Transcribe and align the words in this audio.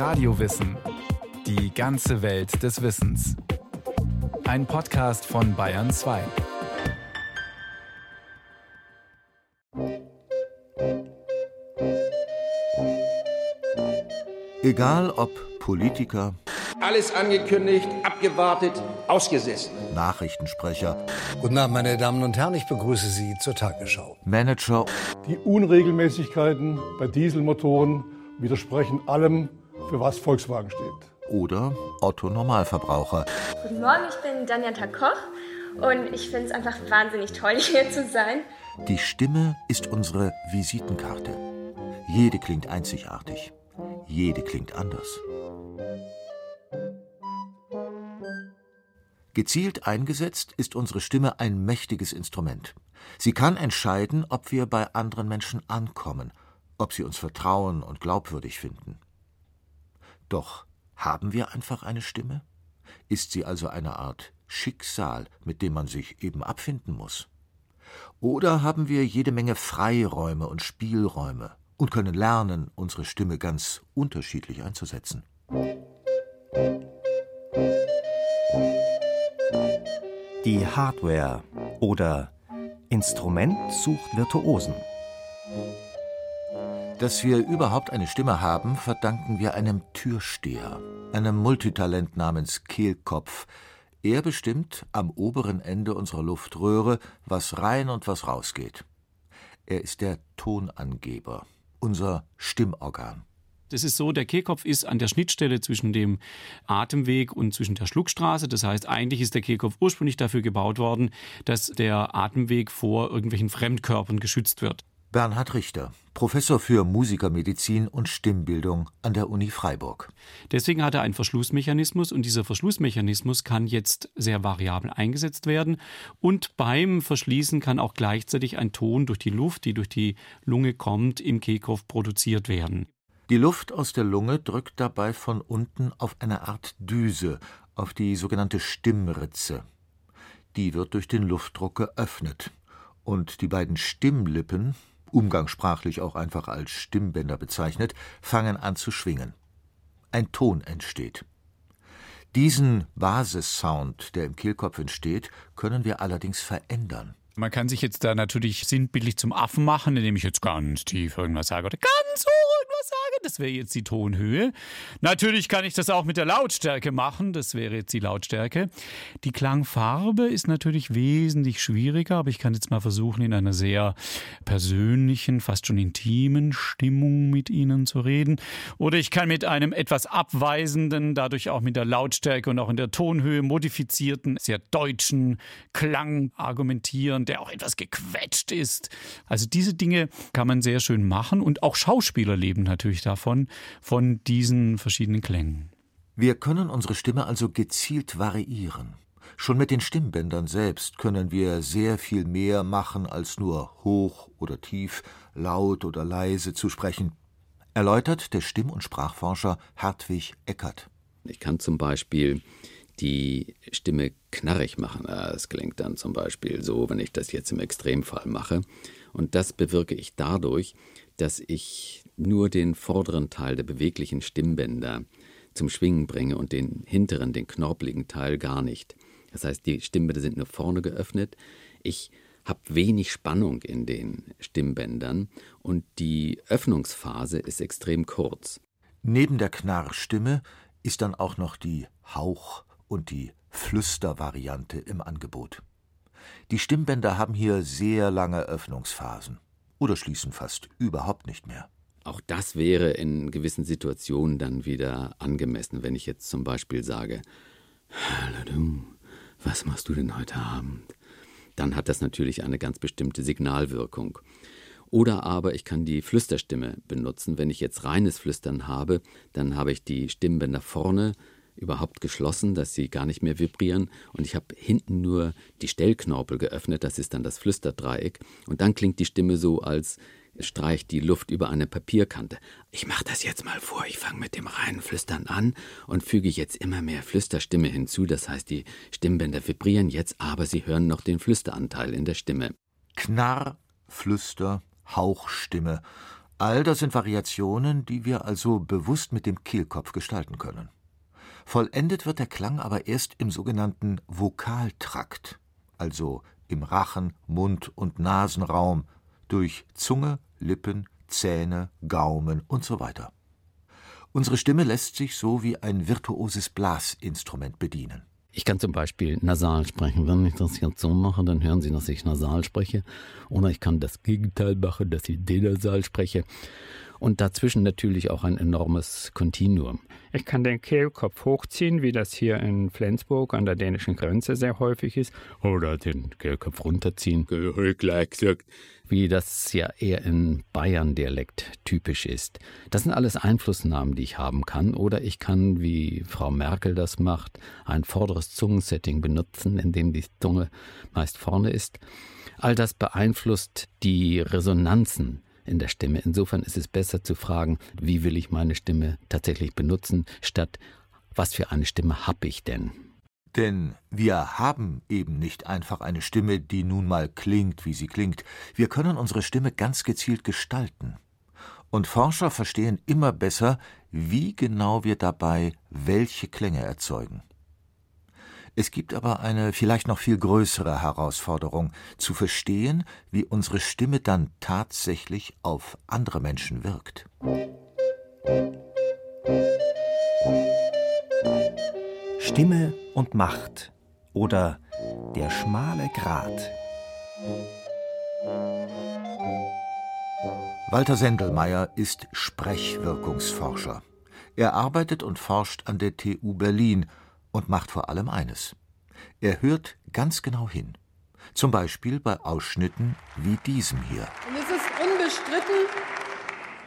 Radiowissen. 0.00 0.78
Die 1.46 1.74
ganze 1.74 2.22
Welt 2.22 2.62
des 2.62 2.80
Wissens. 2.80 3.36
Ein 4.48 4.64
Podcast 4.64 5.26
von 5.26 5.54
Bayern 5.54 5.90
2. 5.90 6.22
Egal 14.62 15.10
ob 15.10 15.28
Politiker, 15.58 16.32
Alles 16.80 17.14
angekündigt, 17.14 17.86
abgewartet, 18.02 18.82
ausgesessen. 19.06 19.72
Nachrichtensprecher, 19.94 20.96
Guten 21.42 21.58
Abend, 21.58 21.74
meine 21.74 21.98
Damen 21.98 22.22
und 22.22 22.38
Herren, 22.38 22.54
ich 22.54 22.66
begrüße 22.66 23.10
Sie 23.10 23.34
zur 23.38 23.54
Tagesschau. 23.54 24.16
Manager 24.24 24.86
Die 25.28 25.36
Unregelmäßigkeiten 25.36 26.78
bei 26.98 27.06
Dieselmotoren 27.06 28.02
widersprechen 28.38 29.06
allem, 29.06 29.50
für 29.90 29.98
was 29.98 30.18
Volkswagen 30.18 30.70
steht. 30.70 31.30
oder 31.30 31.74
Otto 32.00 32.30
Normalverbraucher. 32.30 33.26
Guten 33.62 33.80
Morgen, 33.80 34.04
ich 34.08 34.16
bin 34.16 34.46
Danja 34.46 34.70
Koch 34.86 35.18
und 35.82 36.14
ich 36.14 36.30
finde 36.30 36.46
es 36.46 36.52
einfach 36.52 36.76
wahnsinnig 36.88 37.32
toll, 37.32 37.56
hier 37.58 37.90
zu 37.90 38.08
sein. 38.08 38.42
Die 38.86 38.98
Stimme 38.98 39.56
ist 39.68 39.88
unsere 39.88 40.32
Visitenkarte. 40.52 41.36
Jede 42.08 42.38
klingt 42.38 42.68
einzigartig. 42.68 43.52
Jede 44.06 44.42
klingt 44.42 44.74
anders. 44.74 45.18
Gezielt 49.34 49.86
eingesetzt 49.88 50.54
ist 50.56 50.76
unsere 50.76 51.00
Stimme 51.00 51.40
ein 51.40 51.64
mächtiges 51.64 52.12
Instrument. 52.12 52.74
Sie 53.18 53.32
kann 53.32 53.56
entscheiden, 53.56 54.24
ob 54.28 54.52
wir 54.52 54.66
bei 54.66 54.92
anderen 54.94 55.26
Menschen 55.26 55.62
ankommen, 55.68 56.32
ob 56.78 56.92
sie 56.92 57.02
uns 57.02 57.16
vertrauen 57.16 57.82
und 57.82 58.00
glaubwürdig 58.00 58.58
finden. 58.58 59.00
Doch 60.30 60.64
haben 60.96 61.32
wir 61.32 61.52
einfach 61.52 61.82
eine 61.82 62.00
Stimme? 62.00 62.42
Ist 63.08 63.32
sie 63.32 63.44
also 63.44 63.68
eine 63.68 63.98
Art 63.98 64.32
Schicksal, 64.46 65.26
mit 65.44 65.60
dem 65.60 65.74
man 65.74 65.88
sich 65.88 66.22
eben 66.22 66.42
abfinden 66.42 66.94
muss? 66.94 67.28
Oder 68.20 68.62
haben 68.62 68.88
wir 68.88 69.04
jede 69.04 69.32
Menge 69.32 69.56
Freiräume 69.56 70.46
und 70.46 70.62
Spielräume 70.62 71.56
und 71.76 71.90
können 71.90 72.14
lernen, 72.14 72.70
unsere 72.76 73.04
Stimme 73.04 73.38
ganz 73.38 73.82
unterschiedlich 73.94 74.62
einzusetzen? 74.62 75.24
Die 80.44 80.64
Hardware 80.64 81.42
oder 81.80 82.32
Instrument 82.88 83.56
sucht 83.72 84.16
Virtuosen. 84.16 84.74
Dass 87.00 87.24
wir 87.24 87.38
überhaupt 87.38 87.88
eine 87.88 88.06
Stimme 88.06 88.42
haben, 88.42 88.76
verdanken 88.76 89.38
wir 89.38 89.54
einem 89.54 89.80
Türsteher, 89.94 90.82
einem 91.14 91.34
Multitalent 91.38 92.18
namens 92.18 92.64
Kehlkopf. 92.64 93.46
Er 94.02 94.20
bestimmt 94.20 94.84
am 94.92 95.08
oberen 95.08 95.62
Ende 95.62 95.94
unserer 95.94 96.22
Luftröhre, 96.22 96.98
was 97.24 97.56
rein 97.56 97.88
und 97.88 98.06
was 98.06 98.28
rausgeht. 98.28 98.84
Er 99.64 99.80
ist 99.80 100.02
der 100.02 100.18
Tonangeber, 100.36 101.46
unser 101.78 102.26
Stimmorgan. 102.36 103.24
Das 103.70 103.82
ist 103.82 103.96
so, 103.96 104.12
der 104.12 104.26
Kehlkopf 104.26 104.66
ist 104.66 104.84
an 104.84 104.98
der 104.98 105.08
Schnittstelle 105.08 105.62
zwischen 105.62 105.94
dem 105.94 106.18
Atemweg 106.66 107.32
und 107.32 107.54
zwischen 107.54 107.76
der 107.76 107.86
Schluckstraße. 107.86 108.46
Das 108.46 108.62
heißt, 108.62 108.86
eigentlich 108.86 109.22
ist 109.22 109.34
der 109.34 109.40
Kehlkopf 109.40 109.76
ursprünglich 109.80 110.18
dafür 110.18 110.42
gebaut 110.42 110.78
worden, 110.78 111.12
dass 111.46 111.68
der 111.68 112.14
Atemweg 112.14 112.70
vor 112.70 113.10
irgendwelchen 113.10 113.48
Fremdkörpern 113.48 114.20
geschützt 114.20 114.60
wird. 114.60 114.84
Bernhard 115.12 115.54
Richter, 115.54 115.90
Professor 116.14 116.60
für 116.60 116.84
Musikermedizin 116.84 117.88
und 117.88 118.08
Stimmbildung 118.08 118.90
an 119.02 119.12
der 119.12 119.28
Uni 119.28 119.50
Freiburg. 119.50 120.08
Deswegen 120.52 120.84
hat 120.84 120.94
er 120.94 121.02
einen 121.02 121.14
Verschlussmechanismus 121.14 122.12
und 122.12 122.22
dieser 122.22 122.44
Verschlussmechanismus 122.44 123.42
kann 123.42 123.66
jetzt 123.66 124.12
sehr 124.14 124.44
variabel 124.44 124.92
eingesetzt 124.92 125.46
werden 125.46 125.78
und 126.20 126.56
beim 126.56 127.02
Verschließen 127.02 127.58
kann 127.58 127.80
auch 127.80 127.94
gleichzeitig 127.94 128.56
ein 128.56 128.70
Ton 128.70 129.04
durch 129.04 129.18
die 129.18 129.30
Luft, 129.30 129.64
die 129.64 129.74
durch 129.74 129.88
die 129.88 130.14
Lunge 130.44 130.74
kommt, 130.74 131.20
im 131.20 131.40
Kehlkopf 131.40 131.88
produziert 131.88 132.48
werden. 132.48 132.86
Die 133.30 133.36
Luft 133.36 133.72
aus 133.72 133.92
der 133.92 134.04
Lunge 134.04 134.38
drückt 134.38 134.78
dabei 134.78 135.12
von 135.12 135.40
unten 135.40 135.92
auf 135.98 136.14
eine 136.20 136.46
Art 136.46 136.76
Düse, 136.78 137.40
auf 137.74 137.94
die 137.94 138.14
sogenannte 138.14 138.60
Stimmritze. 138.60 139.64
Die 140.54 140.72
wird 140.72 140.94
durch 140.94 141.08
den 141.08 141.24
Luftdruck 141.24 141.74
geöffnet. 141.74 142.52
Und 143.02 143.40
die 143.40 143.48
beiden 143.48 143.76
Stimmlippen, 143.76 144.74
umgangssprachlich 145.12 146.00
auch 146.00 146.14
einfach 146.14 146.48
als 146.48 146.70
Stimmbänder 146.70 147.36
bezeichnet, 147.36 147.94
fangen 148.20 148.56
an 148.56 148.76
zu 148.76 148.90
schwingen. 148.90 149.34
Ein 150.12 150.32
Ton 150.32 150.60
entsteht. 150.62 151.24
Diesen 152.36 152.86
Basissound, 152.94 154.14
der 154.14 154.24
im 154.24 154.36
Kehlkopf 154.36 154.78
entsteht, 154.78 155.30
können 155.56 155.84
wir 155.84 156.00
allerdings 156.00 156.40
verändern. 156.40 157.16
Man 157.34 157.50
kann 157.50 157.68
sich 157.68 157.80
jetzt 157.82 158.04
da 158.04 158.14
natürlich 158.14 158.66
sinnbildlich 158.66 159.16
zum 159.16 159.32
Affen 159.32 159.64
machen, 159.64 159.96
indem 159.96 160.16
ich 160.16 160.22
jetzt 160.22 160.42
ganz 160.42 160.84
tief 160.84 161.16
irgendwas 161.18 161.48
sage 161.48 161.66
oder 161.66 161.78
ganz 161.78 162.24
hoch. 162.24 162.59
Das 163.22 163.38
wäre 163.38 163.50
jetzt 163.50 163.74
die 163.74 163.84
Tonhöhe. 163.84 164.52
Natürlich 165.00 165.48
kann 165.48 165.64
ich 165.64 165.74
das 165.74 165.90
auch 165.90 166.04
mit 166.04 166.16
der 166.16 166.24
Lautstärke 166.24 166.90
machen. 166.90 167.32
Das 167.34 167.54
wäre 167.54 167.74
jetzt 167.74 167.92
die 167.92 167.98
Lautstärke. 167.98 168.70
Die 169.24 169.32
Klangfarbe 169.32 170.22
ist 170.22 170.48
natürlich 170.48 170.94
wesentlich 170.94 171.62
schwieriger, 171.62 172.16
aber 172.16 172.30
ich 172.30 172.38
kann 172.38 172.54
jetzt 172.54 172.70
mal 172.70 172.80
versuchen, 172.80 173.22
in 173.22 173.34
einer 173.34 173.52
sehr 173.52 173.94
persönlichen, 174.46 175.40
fast 175.40 175.66
schon 175.66 175.76
intimen 175.76 176.52
Stimmung 176.52 177.28
mit 177.28 177.50
Ihnen 177.50 177.86
zu 177.86 178.00
reden. 178.00 178.40
Oder 178.78 178.96
ich 178.96 179.10
kann 179.10 179.28
mit 179.28 179.44
einem 179.44 179.72
etwas 179.72 180.06
abweisenden, 180.06 181.14
dadurch 181.14 181.50
auch 181.50 181.60
mit 181.60 181.76
der 181.76 181.84
Lautstärke 181.84 182.48
und 182.48 182.58
auch 182.58 182.70
in 182.70 182.76
der 182.76 182.90
Tonhöhe 182.90 183.42
modifizierten, 183.42 184.38
sehr 184.40 184.60
deutschen 184.70 185.38
Klang 185.74 186.32
argumentieren, 186.36 187.26
der 187.26 187.42
auch 187.42 187.50
etwas 187.50 187.76
gequetscht 187.76 188.50
ist. 188.50 188.88
Also 189.26 189.46
diese 189.46 189.74
Dinge 189.74 190.08
kann 190.32 190.46
man 190.46 190.62
sehr 190.62 190.80
schön 190.80 191.06
machen 191.06 191.42
und 191.42 191.62
auch 191.62 191.76
Schauspieler 191.76 192.36
leben 192.36 192.62
natürlich 192.62 193.02
davon, 193.10 193.48
von 193.80 194.22
diesen 194.24 194.78
verschiedenen 194.78 195.20
Klängen. 195.20 195.70
Wir 196.16 196.34
können 196.34 196.70
unsere 196.70 196.94
Stimme 196.94 197.26
also 197.26 197.48
gezielt 197.48 198.18
variieren. 198.18 198.94
Schon 199.36 199.58
mit 199.58 199.70
den 199.70 199.80
Stimmbändern 199.80 200.46
selbst 200.46 200.98
können 200.98 201.30
wir 201.30 201.62
sehr 201.62 201.98
viel 201.98 202.24
mehr 202.24 202.62
machen, 202.62 203.06
als 203.06 203.38
nur 203.38 203.72
hoch 203.84 204.28
oder 204.38 204.60
tief, 204.60 205.02
laut 205.34 205.84
oder 205.84 206.04
leise 206.04 206.52
zu 206.52 206.68
sprechen, 206.68 207.12
erläutert 207.74 208.34
der 208.34 208.40
Stimm- 208.40 208.70
und 208.70 208.82
Sprachforscher 208.82 209.58
Hartwig 209.76 210.34
Eckert. 210.46 210.90
Ich 211.24 211.40
kann 211.40 211.58
zum 211.58 211.78
Beispiel 211.78 212.42
die 213.00 213.54
Stimme 213.72 214.12
knarrig 214.30 214.78
machen. 214.78 215.06
Es 215.06 215.48
klingt 215.48 215.80
dann 215.80 215.96
zum 215.96 216.12
Beispiel 216.12 216.62
so, 216.62 216.90
wenn 216.90 216.98
ich 216.98 217.12
das 217.12 217.32
jetzt 217.32 217.50
im 217.50 217.60
Extremfall 217.60 218.26
mache. 218.26 218.60
Und 219.12 219.34
das 219.34 219.52
bewirke 219.52 219.94
ich 219.94 220.14
dadurch, 220.16 220.74
dass 221.16 221.40
ich 221.40 222.04
nur 222.20 222.50
den 222.50 222.74
vorderen 222.74 223.30
Teil 223.30 223.56
der 223.56 223.62
beweglichen 223.62 224.20
Stimmbänder 224.20 225.04
zum 225.54 225.68
Schwingen 225.68 226.06
bringe 226.06 226.36
und 226.38 226.52
den 226.52 226.84
hinteren, 226.86 227.32
den 227.32 227.46
knorpeligen 227.46 228.08
Teil 228.08 228.38
gar 228.38 228.62
nicht. 228.62 228.96
Das 229.32 229.44
heißt, 229.44 229.66
die 229.66 229.80
Stimmbänder 229.80 230.20
sind 230.20 230.36
nur 230.36 230.46
vorne 230.46 230.82
geöffnet. 230.82 231.36
Ich 231.82 232.10
habe 232.44 232.60
wenig 232.68 233.12
Spannung 233.12 233.62
in 233.62 233.86
den 233.86 234.34
Stimmbändern 234.38 235.28
und 235.60 235.84
die 235.98 236.40
Öffnungsphase 236.48 237.38
ist 237.38 237.60
extrem 237.60 238.06
kurz. 238.06 238.60
Neben 239.02 239.38
der 239.38 239.50
Knarrstimme 239.50 240.42
ist 240.82 241.02
dann 241.02 241.14
auch 241.14 241.36
noch 241.36 241.56
die 241.56 241.86
Hauch- 242.14 242.64
und 242.88 243.10
die 243.10 243.32
Flüstervariante 243.50 244.78
im 244.78 245.00
Angebot. 245.00 245.62
Die 246.50 246.58
Stimmbänder 246.58 247.18
haben 247.18 247.34
hier 247.34 247.62
sehr 247.62 248.10
lange 248.10 248.42
Öffnungsphasen 248.42 249.38
oder 249.78 249.96
schließen 249.96 250.32
fast 250.32 250.68
überhaupt 250.78 251.26
nicht 251.26 251.46
mehr. 251.46 251.68
Auch 252.10 252.20
das 252.26 252.56
wäre 252.56 252.90
in 252.90 253.30
gewissen 253.30 253.62
Situationen 253.62 254.36
dann 254.36 254.64
wieder 254.64 255.14
angemessen, 255.20 255.84
wenn 255.84 255.94
ich 255.94 256.06
jetzt 256.06 256.28
zum 256.28 256.42
Beispiel 256.42 256.82
sage, 256.82 257.22
Hallo 257.88 258.44
du, 258.46 258.82
was 259.44 259.64
machst 259.64 259.88
du 259.88 259.94
denn 259.94 260.18
heute 260.18 260.34
Abend? 260.34 260.82
Dann 261.54 261.76
hat 261.76 261.88
das 261.88 262.00
natürlich 262.00 262.42
eine 262.42 262.58
ganz 262.58 262.80
bestimmte 262.80 263.22
Signalwirkung. 263.22 264.18
Oder 264.90 265.22
aber 265.22 265.54
ich 265.54 265.62
kann 265.62 265.84
die 265.84 266.02
Flüsterstimme 266.02 266.78
benutzen. 266.88 267.38
Wenn 267.38 267.48
ich 267.48 267.60
jetzt 267.60 267.84
reines 267.84 268.18
Flüstern 268.18 268.66
habe, 268.66 269.02
dann 269.32 269.54
habe 269.54 269.70
ich 269.70 269.84
die 269.84 270.08
Stimmbänder 270.08 270.60
vorne 270.60 271.12
überhaupt 271.54 272.00
geschlossen, 272.00 272.56
dass 272.56 272.74
sie 272.74 272.88
gar 272.88 273.06
nicht 273.06 273.22
mehr 273.22 273.38
vibrieren 273.38 273.88
und 274.14 274.26
ich 274.26 274.34
habe 274.34 274.46
hinten 274.56 275.00
nur 275.00 275.32
die 275.62 275.68
Stellknorpel 275.68 276.38
geöffnet, 276.38 276.82
das 276.82 276.98
ist 276.98 277.14
dann 277.14 277.22
das 277.22 277.38
Flüsterdreieck 277.38 278.18
und 278.48 278.60
dann 278.60 278.74
klingt 278.74 278.98
die 278.98 279.04
Stimme 279.04 279.36
so, 279.36 279.60
als 279.60 279.98
streicht 280.42 280.90
die 280.90 281.00
Luft 281.00 281.30
über 281.30 281.50
eine 281.50 281.66
Papierkante. 281.66 282.38
Ich 282.70 282.86
mache 282.86 283.04
das 283.04 283.22
jetzt 283.22 283.44
mal 283.44 283.60
vor, 283.60 283.84
ich 283.86 283.98
fange 283.98 284.18
mit 284.18 284.36
dem 284.36 284.46
reinen 284.46 284.80
Flüstern 284.80 285.26
an 285.26 285.54
und 285.86 286.02
füge 286.02 286.28
jetzt 286.28 286.56
immer 286.56 286.82
mehr 286.82 287.02
Flüsterstimme 287.02 287.68
hinzu, 287.68 288.06
das 288.06 288.28
heißt 288.28 288.50
die 288.50 288.64
Stimmbänder 288.90 289.46
vibrieren 289.46 289.88
jetzt, 289.88 290.20
aber 290.20 290.46
sie 290.46 290.66
hören 290.66 290.86
noch 290.86 291.00
den 291.00 291.18
Flüsteranteil 291.18 291.92
in 291.94 292.04
der 292.04 292.14
Stimme. 292.14 292.54
Knarr, 292.96 293.58
Flüster, 293.88 294.62
Hauchstimme. 294.94 295.82
All 296.38 296.62
das 296.62 296.78
sind 296.78 296.94
Variationen, 296.94 297.84
die 297.84 298.04
wir 298.04 298.24
also 298.24 298.60
bewusst 298.60 299.12
mit 299.12 299.26
dem 299.26 299.44
Kehlkopf 299.44 299.92
gestalten 299.92 300.38
können. 300.38 300.68
Vollendet 301.44 302.06
wird 302.06 302.18
der 302.18 302.26
Klang 302.26 302.60
aber 302.60 302.86
erst 302.86 303.14
im 303.18 303.30
sogenannten 303.30 304.00
Vokaltrakt, 304.06 305.38
also 305.78 306.22
im 306.48 306.62
Rachen, 306.62 307.14
Mund 307.26 307.72
und 307.74 307.98
Nasenraum, 307.98 308.84
durch 309.32 309.64
Zunge, 309.74 310.18
Lippen, 310.38 310.86
Zähne, 311.06 311.70
Gaumen 311.86 312.42
weiter. 312.80 313.12
Unsere 314.12 314.36
Stimme 314.36 314.64
lässt 314.64 314.96
sich 314.96 315.16
so 315.16 315.42
wie 315.42 315.56
ein 315.62 315.88
virtuoses 315.88 316.50
Blasinstrument 316.50 317.58
bedienen. 317.58 318.02
Ich 318.32 318.44
kann 318.44 318.60
zum 318.60 318.72
Beispiel 318.72 319.18
nasal 319.22 319.66
sprechen. 319.66 320.06
Wenn 320.06 320.26
ich 320.26 320.34
das 320.34 320.60
jetzt 320.60 320.80
so 320.80 320.90
mache, 320.90 321.24
dann 321.24 321.42
hören 321.42 321.60
Sie, 321.60 321.70
dass 321.70 321.88
ich 321.88 322.04
nasal 322.04 322.44
spreche. 322.44 322.84
Oder 323.28 323.50
ich 323.50 323.58
kann 323.58 323.80
das 323.80 324.02
Gegenteil 324.02 324.54
machen, 324.54 324.90
dass 324.90 325.08
ich 325.08 325.18
denasal 325.20 325.84
spreche 325.84 326.24
und 327.00 327.20
dazwischen 327.20 327.64
natürlich 327.64 328.10
auch 328.10 328.22
ein 328.22 328.38
enormes 328.38 329.10
Kontinuum. 329.14 329.80
Ich 330.12 330.24
kann 330.24 330.44
den 330.44 330.60
Kehlkopf 330.60 331.24
hochziehen, 331.24 331.82
wie 331.82 331.92
das 331.92 332.12
hier 332.12 332.38
in 332.38 332.70
Flensburg 332.70 333.32
an 333.32 333.46
der 333.46 333.56
dänischen 333.56 333.96
Grenze 333.96 334.36
sehr 334.36 334.58
häufig 334.58 334.96
ist, 334.96 335.12
oder 335.42 335.78
den 335.78 336.10
Kehlkopf 336.18 336.64
runterziehen, 336.64 337.26
wie 338.88 339.08
das 339.08 339.52
ja 339.52 339.70
eher 339.78 340.04
in 340.04 340.42
Bayern-Dialekt 340.52 341.52
typisch 341.64 342.06
ist. 342.06 342.40
Das 342.70 342.82
sind 342.82 342.92
alles 342.92 343.16
Einflussnahmen, 343.16 343.94
die 343.94 344.02
ich 344.02 344.18
haben 344.18 344.44
kann, 344.44 344.74
oder 344.74 345.00
ich 345.00 345.18
kann, 345.18 345.60
wie 345.60 346.04
Frau 346.06 346.30
Merkel 346.30 346.74
das 346.74 346.98
macht, 346.98 347.38
ein 347.64 347.84
vorderes 347.84 348.34
Zungensetting 348.34 349.00
benutzen, 349.00 349.58
in 349.58 349.72
dem 349.72 349.92
die 349.92 350.04
Zunge 350.20 350.50
meist 350.92 351.18
vorne 351.18 351.50
ist. 351.50 351.78
All 352.36 352.54
das 352.54 352.74
beeinflusst 352.74 353.68
die 353.82 354.20
Resonanzen 354.20 355.22
in 355.44 355.58
der 355.58 355.68
Stimme. 355.68 356.00
Insofern 356.00 356.42
ist 356.42 356.56
es 356.56 356.68
besser 356.68 357.02
zu 357.02 357.14
fragen, 357.14 357.58
wie 357.80 358.04
will 358.04 358.16
ich 358.16 358.30
meine 358.30 358.54
Stimme 358.54 358.98
tatsächlich 359.08 359.54
benutzen, 359.54 360.06
statt 360.20 360.58
was 361.14 361.34
für 361.34 361.50
eine 361.50 361.66
Stimme 361.66 362.06
habe 362.06 362.28
ich 362.28 362.44
denn? 362.44 362.70
Denn 363.36 363.74
wir 363.90 364.38
haben 364.38 364.82
eben 364.88 365.18
nicht 365.18 365.46
einfach 365.46 365.80
eine 365.80 366.02
Stimme, 366.02 366.40
die 366.40 366.64
nun 366.64 366.86
mal 366.86 367.08
klingt, 367.08 367.64
wie 367.64 367.74
sie 367.74 367.86
klingt. 367.86 368.24
Wir 368.54 368.68
können 368.68 368.96
unsere 368.96 369.22
Stimme 369.22 369.52
ganz 369.52 369.84
gezielt 369.84 370.24
gestalten. 370.24 370.96
Und 371.70 371.86
Forscher 371.86 372.30
verstehen 372.30 372.80
immer 372.86 373.12
besser, 373.12 373.58
wie 373.92 374.34
genau 374.34 374.82
wir 374.82 374.96
dabei 374.96 375.52
welche 375.70 376.26
Klänge 376.26 376.60
erzeugen. 376.60 377.22
Es 378.56 378.70
gibt 378.70 378.94
aber 378.94 379.20
eine 379.20 379.52
vielleicht 379.52 379.88
noch 379.88 379.98
viel 379.98 380.18
größere 380.18 380.82
Herausforderung, 380.82 381.72
zu 381.98 382.14
verstehen, 382.14 382.84
wie 383.10 383.24
unsere 383.24 383.60
Stimme 383.60 384.00
dann 384.00 384.30
tatsächlich 384.40 385.36
auf 385.42 385.78
andere 385.86 386.20
Menschen 386.20 386.64
wirkt. 386.64 387.06
Stimme 392.18 392.74
und 392.94 393.14
Macht 393.14 393.72
oder 394.12 394.58
der 395.14 395.30
schmale 395.30 395.90
Grat. 395.94 396.50
Walter 400.70 400.96
Sendelmeier 400.96 401.70
ist 401.74 402.06
Sprechwirkungsforscher. 402.12 403.82
Er 404.36 404.54
arbeitet 404.54 405.02
und 405.02 405.18
forscht 405.18 405.62
an 405.66 405.78
der 405.78 405.96
TU 405.96 406.34
Berlin 406.34 406.86
und 407.32 407.48
macht 407.48 407.70
vor 407.70 407.88
allem 407.88 408.08
eines. 408.08 408.56
Er 409.20 409.42
hört 409.42 409.76
ganz 409.92 410.22
genau 410.22 410.48
hin. 410.48 410.76
Zum 411.34 411.50
Beispiel 411.50 412.00
bei 412.00 412.18
Ausschnitten 412.20 412.96
wie 413.16 413.36
diesem 413.46 413.82
hier. 413.84 414.08
Und 414.28 414.36
es 414.36 414.50
ist 414.50 414.70
unbestritten, 414.82 415.66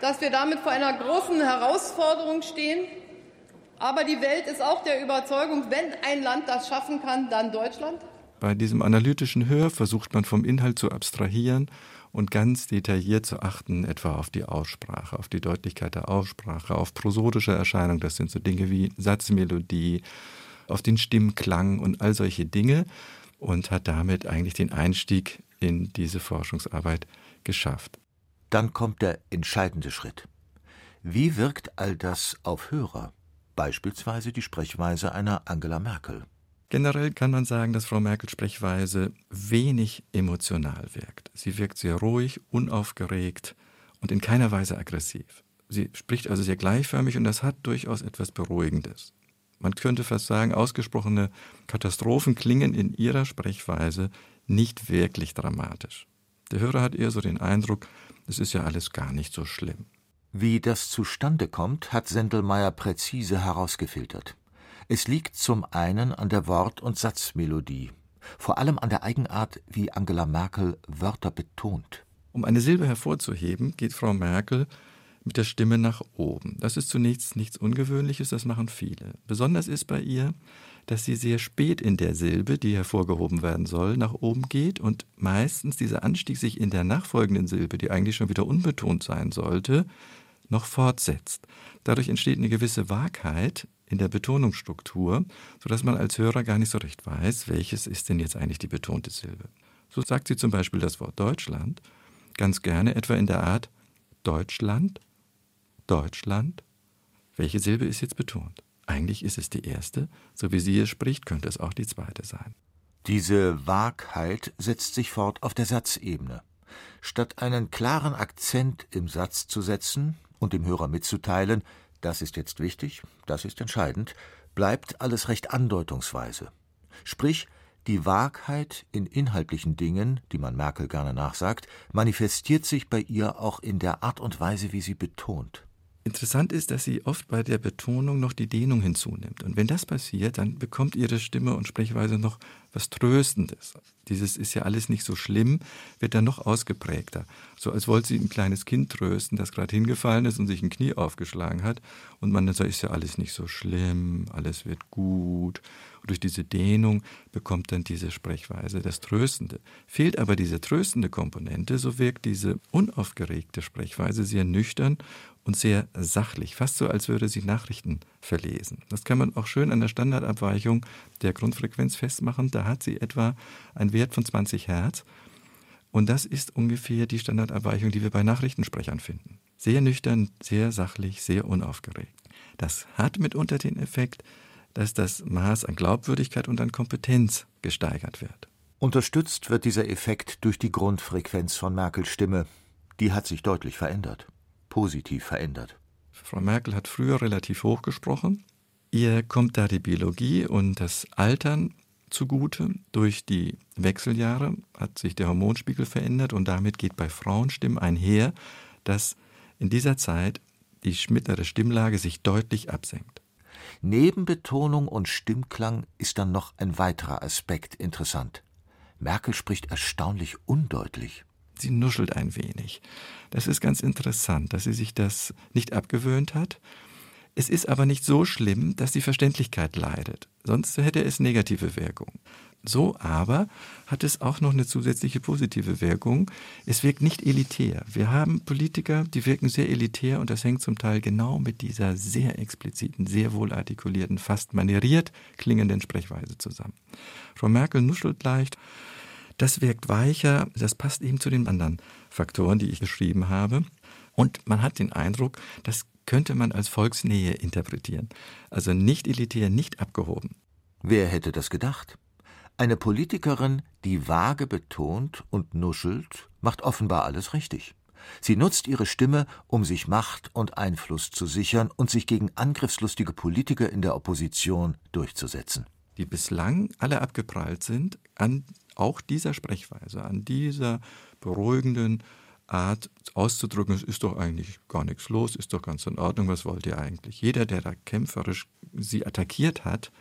dass 0.02 0.22
wir 0.22 0.32
damit 0.32 0.60
vor 0.60 0.72
einer 0.72 0.94
großen 0.94 1.42
Herausforderung 1.42 2.42
stehen. 2.42 2.86
Aber 3.80 4.04
die 4.04 4.22
Welt 4.22 4.48
ist 4.48 4.62
auch 4.62 4.84
der 4.84 5.04
Überzeugung, 5.04 5.66
wenn 5.70 5.94
ein 6.06 6.24
Land 6.24 6.48
das 6.48 6.68
schaffen 6.68 7.02
kann, 7.02 7.30
dann 7.30 7.52
Deutschland. 7.52 8.00
Bei 8.40 8.54
diesem 8.54 8.82
analytischen 8.82 9.48
Hör 9.48 9.70
versucht 9.70 10.14
man 10.14 10.26
vom 10.26 10.46
Inhalt 10.46 10.78
zu 10.78 10.92
abstrahieren 10.92 11.70
und 12.12 12.30
ganz 12.30 12.68
detailliert 12.68 13.26
zu 13.26 13.42
achten, 13.42 13.84
etwa 13.86 14.16
auf 14.16 14.30
die 14.30 14.44
Aussprache, 14.44 15.18
auf 15.18 15.28
die 15.28 15.42
Deutlichkeit 15.42 15.96
der 15.96 16.10
Aussprache, 16.10 16.76
auf 16.76 16.94
prosodische 16.94 17.54
Erscheinungen. 17.54 18.00
Das 18.00 18.16
sind 18.16 18.30
so 18.30 18.40
Dinge 18.40 18.70
wie 18.70 18.94
Satzmelodie, 18.98 20.04
auf 20.68 20.82
den 20.82 20.98
Stimmklang 20.98 21.80
und 21.80 22.02
all 22.02 22.14
solche 22.14 22.46
Dinge 22.46 22.86
und 23.40 23.72
hat 23.72 23.88
damit 23.88 24.26
eigentlich 24.26 24.54
den 24.54 24.72
Einstieg 24.72 25.44
in 25.60 25.92
diese 25.94 26.20
Forschungsarbeit 26.20 27.08
geschafft. 27.44 28.00
Dann 28.50 28.74
kommt 28.74 29.02
der 29.02 29.20
entscheidende 29.30 29.92
Schritt. 29.92 30.28
Wie 31.02 31.38
wirkt 31.38 31.78
all 31.78 31.96
das 31.96 32.38
auf 32.44 32.72
Hörer? 32.72 33.14
Beispielsweise 33.56 34.32
die 34.32 34.42
Sprechweise 34.42 35.14
einer 35.14 35.42
Angela 35.46 35.80
Merkel. 35.80 36.26
Generell 36.70 37.12
kann 37.12 37.30
man 37.30 37.46
sagen, 37.46 37.72
dass 37.72 37.86
Frau 37.86 38.00
Merkels 38.00 38.32
Sprechweise 38.32 39.14
wenig 39.30 40.04
emotional 40.12 40.88
wirkt. 40.94 41.30
Sie 41.36 41.58
wirkt 41.58 41.78
sehr 41.78 41.96
ruhig, 41.96 42.42
unaufgeregt 42.50 43.56
und 44.02 44.12
in 44.12 44.22
keiner 44.22 44.52
Weise 44.52 44.78
aggressiv. 44.78 45.44
Sie 45.70 45.90
spricht 45.94 46.28
also 46.30 46.42
sehr 46.42 46.56
gleichförmig 46.56 47.16
und 47.18 47.26
das 47.26 47.44
hat 47.44 47.58
durchaus 47.64 48.02
etwas 48.02 48.32
Beruhigendes. 48.32 49.14
Man 49.64 49.76
könnte 49.76 50.04
fast 50.04 50.28
sagen, 50.28 50.54
ausgesprochene 50.54 51.32
Katastrophen 51.68 52.36
klingen 52.36 52.74
in 52.74 52.94
ihrer 52.94 53.24
Sprechweise 53.24 54.10
nicht 54.46 54.90
wirklich 54.90 55.34
dramatisch. 55.34 56.06
Der 56.52 56.60
Hörer 56.60 56.82
hat 56.82 56.96
eher 56.96 57.12
so 57.12 57.22
den 57.22 57.40
Eindruck, 57.40 57.88
es 58.28 58.40
ist 58.40 58.52
ja 58.52 58.66
alles 58.66 58.92
gar 58.92 59.14
nicht 59.14 59.34
so 59.34 59.46
schlimm. 59.46 59.86
Wie 60.34 60.60
das 60.60 60.90
zustande 60.90 61.48
kommt, 61.48 61.94
hat 61.94 62.10
Sendelmeier 62.10 62.72
präzise 62.72 63.40
herausgefiltert. 63.40 64.36
Es 64.90 65.08
liegt 65.08 65.38
zum 65.38 65.66
einen 65.72 66.12
an 66.12 66.28
der 66.28 66.46
Wort- 66.48 66.82
und 66.82 67.00
Satzmelodie, 67.00 67.92
vor 68.38 68.58
allem 68.58 68.78
an 68.78 68.90
der 68.90 69.04
Eigenart, 69.04 69.62
wie 69.68 69.94
Angela 69.94 70.26
Merkel 70.26 70.78
Wörter 70.88 71.32
betont. 71.32 72.04
Um 72.34 72.44
eine 72.44 72.60
Silbe 72.60 72.86
hervorzuheben, 72.86 73.78
geht 73.78 73.94
Frau 73.94 74.14
Merkel 74.14 74.68
mit 75.26 75.38
der 75.38 75.44
Stimme 75.44 75.78
nach 75.78 76.02
oben. 76.16 76.58
Das 76.60 76.78
ist 76.78 76.90
zunächst 76.90 77.36
nichts 77.36 77.58
Ungewöhnliches, 77.58 78.30
das 78.30 78.46
machen 78.46 78.68
viele. 78.68 79.14
Besonders 79.28 79.68
ist 79.68 79.86
bei 79.86 80.02
ihr, 80.02 80.34
dass 80.86 81.06
sie 81.06 81.16
sehr 81.16 81.40
spät 81.40 81.82
in 81.82 81.98
der 81.98 82.14
Silbe, 82.14 82.58
die 82.58 82.76
hervorgehoben 82.76 83.42
werden 83.42 83.66
soll, 83.66 83.96
nach 83.96 84.14
oben 84.14 84.44
geht 84.50 84.80
und 84.80 85.06
meistens 85.16 85.78
dieser 85.78 86.04
Anstieg 86.04 86.38
sich 86.38 86.60
in 86.60 86.70
der 86.70 86.84
nachfolgenden 86.84 87.48
Silbe, 87.48 87.78
die 87.78 87.90
eigentlich 87.90 88.16
schon 88.16 88.30
wieder 88.30 88.46
unbetont 88.46 89.04
sein 89.04 89.32
sollte, 89.32 89.86
noch 90.50 90.66
fortsetzt. 90.66 91.48
Dadurch 91.84 92.10
entsteht 92.10 92.38
eine 92.38 92.50
gewisse 92.50 92.90
Wahrheit 92.90 93.68
in 93.86 93.98
der 93.98 94.10
Betonungsstruktur, 94.10 95.24
sodass 95.62 95.84
man 95.84 95.96
als 95.96 96.18
Hörer 96.18 96.44
gar 96.44 96.60
nicht 96.60 96.70
so 96.70 96.78
recht 96.80 97.06
weiß, 97.06 97.48
welches 97.48 97.88
ist 97.88 98.10
denn 98.10 98.20
jetzt 98.20 98.36
eigentlich 98.36 98.60
die 98.60 98.68
betonte 98.68 99.10
Silbe. 99.10 99.46
So 99.90 100.02
sagt 100.02 100.28
sie 100.28 100.36
zum 100.36 100.52
Beispiel 100.52 100.80
das 100.80 101.00
Wort 101.00 101.20
Deutschland 101.20 101.82
ganz 102.36 102.62
gerne 102.62 102.96
etwa 102.96 103.16
in 103.16 103.28
der 103.28 103.44
Art 103.44 103.70
Deutschland 104.24 105.00
Deutschland. 105.88 106.64
Welche 107.36 107.60
Silbe 107.60 107.86
ist 107.86 108.02
jetzt 108.02 108.16
betont? 108.16 108.64
Eigentlich 108.86 109.24
ist 109.24 109.38
es 109.38 109.50
die 109.50 109.66
erste, 109.66 110.10
so 110.34 110.52
wie 110.52 110.60
sie 110.60 110.80
es 110.80 110.90
spricht, 110.90 111.26
könnte 111.26 111.48
es 111.48 111.60
auch 111.60 111.74
die 111.74 111.88
zweite 111.88 112.26
sein. 112.26 112.54
Diese 113.08 113.66
Wahrheit 113.66 114.54
setzt 114.58 114.96
sich 114.96 115.12
fort 115.12 115.42
auf 115.44 115.54
der 115.54 115.66
Satzebene. 115.66 116.42
Statt 117.02 117.42
einen 117.42 117.72
klaren 117.72 118.14
Akzent 118.14 118.88
im 118.92 119.08
Satz 119.08 119.48
zu 119.48 119.62
setzen 119.62 120.16
und 120.40 120.54
dem 120.54 120.66
Hörer 120.66 120.88
mitzuteilen, 120.88 121.64
das 122.02 122.22
ist 122.22 122.38
jetzt 122.38 122.60
wichtig, 122.60 123.02
das 123.26 123.46
ist 123.46 123.62
entscheidend, 123.62 124.16
bleibt 124.56 125.02
alles 125.02 125.28
recht 125.28 125.52
andeutungsweise. 125.52 126.52
Sprich, 127.04 127.48
die 127.88 128.06
Wahrheit 128.06 128.86
in 128.92 129.06
inhaltlichen 129.06 129.76
Dingen, 129.76 130.22
die 130.32 130.38
man 130.38 130.56
Merkel 130.56 130.88
gerne 130.88 131.14
nachsagt, 131.14 131.68
manifestiert 131.92 132.66
sich 132.66 132.90
bei 132.90 133.02
ihr 133.02 133.40
auch 133.40 133.60
in 133.60 133.80
der 133.80 134.04
Art 134.04 134.20
und 134.22 134.40
Weise, 134.40 134.72
wie 134.72 134.82
sie 134.82 134.96
betont. 134.96 135.66
Interessant 136.06 136.52
ist, 136.52 136.72
dass 136.72 136.84
sie 136.84 137.06
oft 137.06 137.28
bei 137.30 137.44
der 137.44 137.58
Betonung 137.58 138.20
noch 138.20 138.34
die 138.34 138.48
Dehnung 138.48 138.82
hinzunimmt. 138.82 139.44
Und 139.44 139.56
wenn 139.56 139.68
das 139.68 139.86
passiert, 139.86 140.38
dann 140.38 140.60
bekommt 140.60 140.96
ihre 140.96 141.18
Stimme 141.18 141.56
und 141.56 141.68
Sprechweise 141.68 142.18
noch 142.18 142.40
was 142.74 142.90
Tröstendes. 142.90 143.74
Dieses 144.10 144.36
ist 144.36 144.54
ja 144.54 144.64
alles 144.64 144.90
nicht 144.90 145.06
so 145.06 145.16
schlimm, 145.16 145.60
wird 146.00 146.14
dann 146.14 146.26
noch 146.26 146.40
ausgeprägter. 146.40 147.26
So 147.56 147.72
als 147.72 147.88
wollte 147.88 148.10
sie 148.10 148.18
ein 148.18 148.30
kleines 148.30 148.66
Kind 148.66 148.92
trösten, 148.92 149.38
das 149.38 149.52
gerade 149.52 149.74
hingefallen 149.74 150.26
ist 150.26 150.40
und 150.40 150.48
sich 150.48 150.62
ein 150.62 150.70
Knie 150.70 150.94
aufgeschlagen 150.94 151.64
hat. 151.64 151.82
Und 152.20 152.32
man 152.32 152.52
sagt, 152.52 152.70
ist 152.70 152.82
ja 152.82 152.90
alles 152.90 153.18
nicht 153.18 153.32
so 153.32 153.48
schlimm, 153.48 154.26
alles 154.34 154.66
wird 154.66 154.90
gut. 154.92 155.62
Und 156.02 156.10
durch 156.10 156.20
diese 156.20 156.44
Dehnung 156.44 157.02
bekommt 157.32 157.72
dann 157.72 157.86
diese 157.86 158.12
Sprechweise 158.12 158.82
das 158.82 159.00
Tröstende. 159.00 159.62
Fehlt 159.88 160.20
aber 160.20 160.36
diese 160.36 160.60
tröstende 160.60 161.10
Komponente, 161.10 161.78
so 161.78 161.98
wirkt 161.98 162.26
diese 162.26 162.60
unaufgeregte 162.72 163.62
Sprechweise 163.62 164.26
sehr 164.26 164.44
nüchtern 164.44 164.98
und 165.46 165.56
sehr 165.56 165.88
sachlich, 165.94 166.56
fast 166.56 166.78
so, 166.78 166.88
als 166.88 167.08
würde 167.08 167.30
sie 167.30 167.44
Nachrichten 167.44 168.00
verlesen. 168.24 168.80
Das 168.90 169.04
kann 169.04 169.18
man 169.18 169.36
auch 169.36 169.48
schön 169.48 169.72
an 169.72 169.80
der 169.80 169.88
Standardabweichung 169.88 170.86
der 171.22 171.34
Grundfrequenz 171.34 171.96
festmachen. 171.96 172.52
Da 172.52 172.66
hat 172.66 172.84
sie 172.84 173.00
etwa 173.02 173.36
einen 173.76 173.94
Wert 173.94 174.14
von 174.14 174.26
20 174.26 174.68
Hertz. 174.68 175.04
Und 175.92 176.10
das 176.10 176.26
ist 176.26 176.56
ungefähr 176.56 177.06
die 177.06 177.20
Standardabweichung, 177.20 177.92
die 177.92 178.02
wir 178.02 178.10
bei 178.10 178.24
Nachrichtensprechern 178.24 179.00
finden. 179.00 179.40
Sehr 179.58 179.80
nüchtern, 179.82 180.32
sehr 180.42 180.72
sachlich, 180.72 181.22
sehr 181.22 181.46
unaufgeregt. 181.46 182.12
Das 182.58 182.88
hat 182.96 183.20
mitunter 183.20 183.58
den 183.58 183.78
Effekt, 183.78 184.24
dass 184.74 184.94
das 184.94 185.24
Maß 185.26 185.66
an 185.66 185.76
Glaubwürdigkeit 185.76 186.48
und 186.48 186.60
an 186.62 186.72
Kompetenz 186.72 187.46
gesteigert 187.62 188.22
wird. 188.22 188.48
Unterstützt 188.80 189.50
wird 189.50 189.66
dieser 189.66 189.88
Effekt 189.90 190.44
durch 190.44 190.60
die 190.60 190.72
Grundfrequenz 190.72 191.56
von 191.56 191.76
Merkels 191.76 192.10
Stimme. 192.10 192.48
Die 193.00 193.14
hat 193.14 193.28
sich 193.28 193.44
deutlich 193.44 193.78
verändert. 193.78 194.28
Positiv 194.70 195.24
verändert. 195.24 195.78
Frau 196.24 196.40
Merkel 196.40 196.74
hat 196.74 196.88
früher 196.88 197.22
relativ 197.22 197.64
hoch 197.64 197.82
gesprochen. 197.82 198.46
Ihr 198.92 199.24
kommt 199.24 199.58
da 199.58 199.68
die 199.68 199.80
Biologie 199.80 200.46
und 200.46 200.80
das 200.80 201.06
Altern 201.16 201.76
zugute. 202.10 202.74
Durch 202.94 203.26
die 203.26 203.58
Wechseljahre 203.76 204.56
hat 204.78 204.98
sich 204.98 205.16
der 205.16 205.28
Hormonspiegel 205.28 205.86
verändert 205.86 206.32
und 206.32 206.48
damit 206.48 206.78
geht 206.78 206.96
bei 206.96 207.10
Frauenstimmen 207.10 207.78
einher, 207.78 208.34
dass 208.86 209.18
in 209.60 209.70
dieser 209.70 209.98
Zeit 209.98 210.40
die 210.84 210.98
mittlere 211.10 211.44
Stimmlage 211.44 211.98
sich 211.98 212.22
deutlich 212.22 212.72
absenkt. 212.72 213.22
Neben 213.82 214.26
Betonung 214.26 214.88
und 214.88 215.08
Stimmklang 215.08 215.86
ist 215.98 216.18
dann 216.18 216.32
noch 216.32 216.54
ein 216.58 216.78
weiterer 216.78 217.22
Aspekt 217.22 217.76
interessant. 217.76 218.44
Merkel 219.00 219.34
spricht 219.34 219.72
erstaunlich 219.72 220.38
undeutlich. 220.46 221.26
Sie 221.64 221.72
nuschelt 221.72 222.18
ein 222.18 222.36
wenig. 222.36 222.82
Das 223.30 223.48
ist 223.48 223.62
ganz 223.62 223.80
interessant, 223.80 224.52
dass 224.52 224.66
sie 224.66 224.74
sich 224.74 224.94
das 224.94 225.34
nicht 225.54 225.72
abgewöhnt 225.72 226.36
hat. 226.36 226.60
Es 227.36 227.50
ist 227.50 227.70
aber 227.70 227.86
nicht 227.86 228.04
so 228.04 228.26
schlimm, 228.26 228.76
dass 228.76 228.92
die 228.92 229.00
Verständlichkeit 229.00 229.78
leidet, 229.78 230.28
sonst 230.44 230.78
hätte 230.78 231.02
es 231.06 231.22
negative 231.22 231.78
Wirkung. 231.78 232.12
So 232.66 232.98
aber 233.00 233.48
hat 233.88 234.04
es 234.04 234.20
auch 234.20 234.42
noch 234.42 234.52
eine 234.52 234.66
zusätzliche 234.66 235.22
positive 235.22 235.80
Wirkung. 235.80 236.30
Es 236.66 236.84
wirkt 236.84 237.02
nicht 237.02 237.26
elitär. 237.26 237.86
Wir 237.92 238.12
haben 238.12 238.42
Politiker, 238.42 239.06
die 239.06 239.26
wirken 239.26 239.48
sehr 239.48 239.70
elitär 239.70 240.20
und 240.20 240.30
das 240.30 240.44
hängt 240.44 240.62
zum 240.62 240.78
Teil 240.78 241.00
genau 241.00 241.40
mit 241.40 241.62
dieser 241.62 241.96
sehr 241.96 242.40
expliziten, 242.40 243.08
sehr 243.08 243.32
wohl 243.32 243.54
artikulierten, 243.54 244.18
fast 244.18 244.54
manieriert 244.54 245.14
klingenden 245.38 245.80
Sprechweise 245.80 246.38
zusammen. 246.38 246.74
Frau 247.36 247.48
Merkel 247.48 247.82
nuschelt 247.82 248.22
leicht. 248.24 248.58
Das 249.38 249.62
wirkt 249.62 249.90
weicher, 249.90 250.48
das 250.56 250.76
passt 250.76 251.02
eben 251.02 251.20
zu 251.20 251.30
den 251.30 251.48
anderen 251.48 251.82
Faktoren, 252.10 252.60
die 252.60 252.70
ich 252.70 252.80
beschrieben 252.80 253.30
habe. 253.30 253.64
Und 254.14 254.48
man 254.48 254.62
hat 254.62 254.80
den 254.80 254.92
Eindruck, 254.94 255.40
das 255.64 255.86
könnte 256.06 256.36
man 256.36 256.52
als 256.52 256.68
Volksnähe 256.68 257.34
interpretieren. 257.34 258.10
Also 258.50 258.74
nicht 258.74 259.08
elitär, 259.08 259.50
nicht 259.50 259.80
abgehoben. 259.80 260.36
Wer 260.82 261.08
hätte 261.08 261.32
das 261.32 261.50
gedacht? 261.50 261.98
Eine 262.58 262.78
Politikerin, 262.78 263.64
die 263.84 264.08
vage 264.08 264.46
betont 264.46 265.24
und 265.30 265.54
nuschelt, 265.54 266.30
macht 266.42 266.62
offenbar 266.62 267.04
alles 267.04 267.34
richtig. 267.34 267.74
Sie 268.22 268.36
nutzt 268.36 268.68
ihre 268.68 268.86
Stimme, 268.86 269.26
um 269.48 269.64
sich 269.64 269.88
Macht 269.88 270.30
und 270.34 270.58
Einfluss 270.58 271.10
zu 271.10 271.26
sichern 271.26 271.70
und 271.76 271.90
sich 271.90 272.06
gegen 272.06 272.32
angriffslustige 272.36 273.14
Politiker 273.14 273.70
in 273.72 273.82
der 273.82 273.96
Opposition 273.96 274.78
durchzusetzen. 274.92 275.66
Die 275.98 276.06
bislang 276.06 276.70
alle 276.80 277.02
abgeprallt 277.02 277.64
sind 277.64 278.00
an 278.16 278.46
auch 278.76 279.02
dieser 279.02 279.34
Sprechweise, 279.34 280.04
an 280.04 280.26
dieser 280.26 280.80
beruhigenden, 281.20 282.04
Art 282.48 282.90
auszudrücken, 283.14 283.74
es 283.74 283.84
ist 283.84 284.04
doch 284.04 284.18
eigentlich 284.18 284.60
gar 284.68 284.84
nichts 284.84 285.10
los, 285.10 285.36
ist 285.36 285.54
doch 285.54 285.62
ganz 285.62 285.86
in 285.88 285.98
Ordnung, 285.98 286.28
was 286.28 286.46
wollt 286.46 286.66
ihr 286.66 286.78
eigentlich? 286.78 287.22
Jeder, 287.22 287.46
der 287.46 287.62
da 287.62 287.74
kämpferisch 287.86 288.48
sie 288.74 289.06
attackiert 289.06 289.66
hat, 289.66 289.92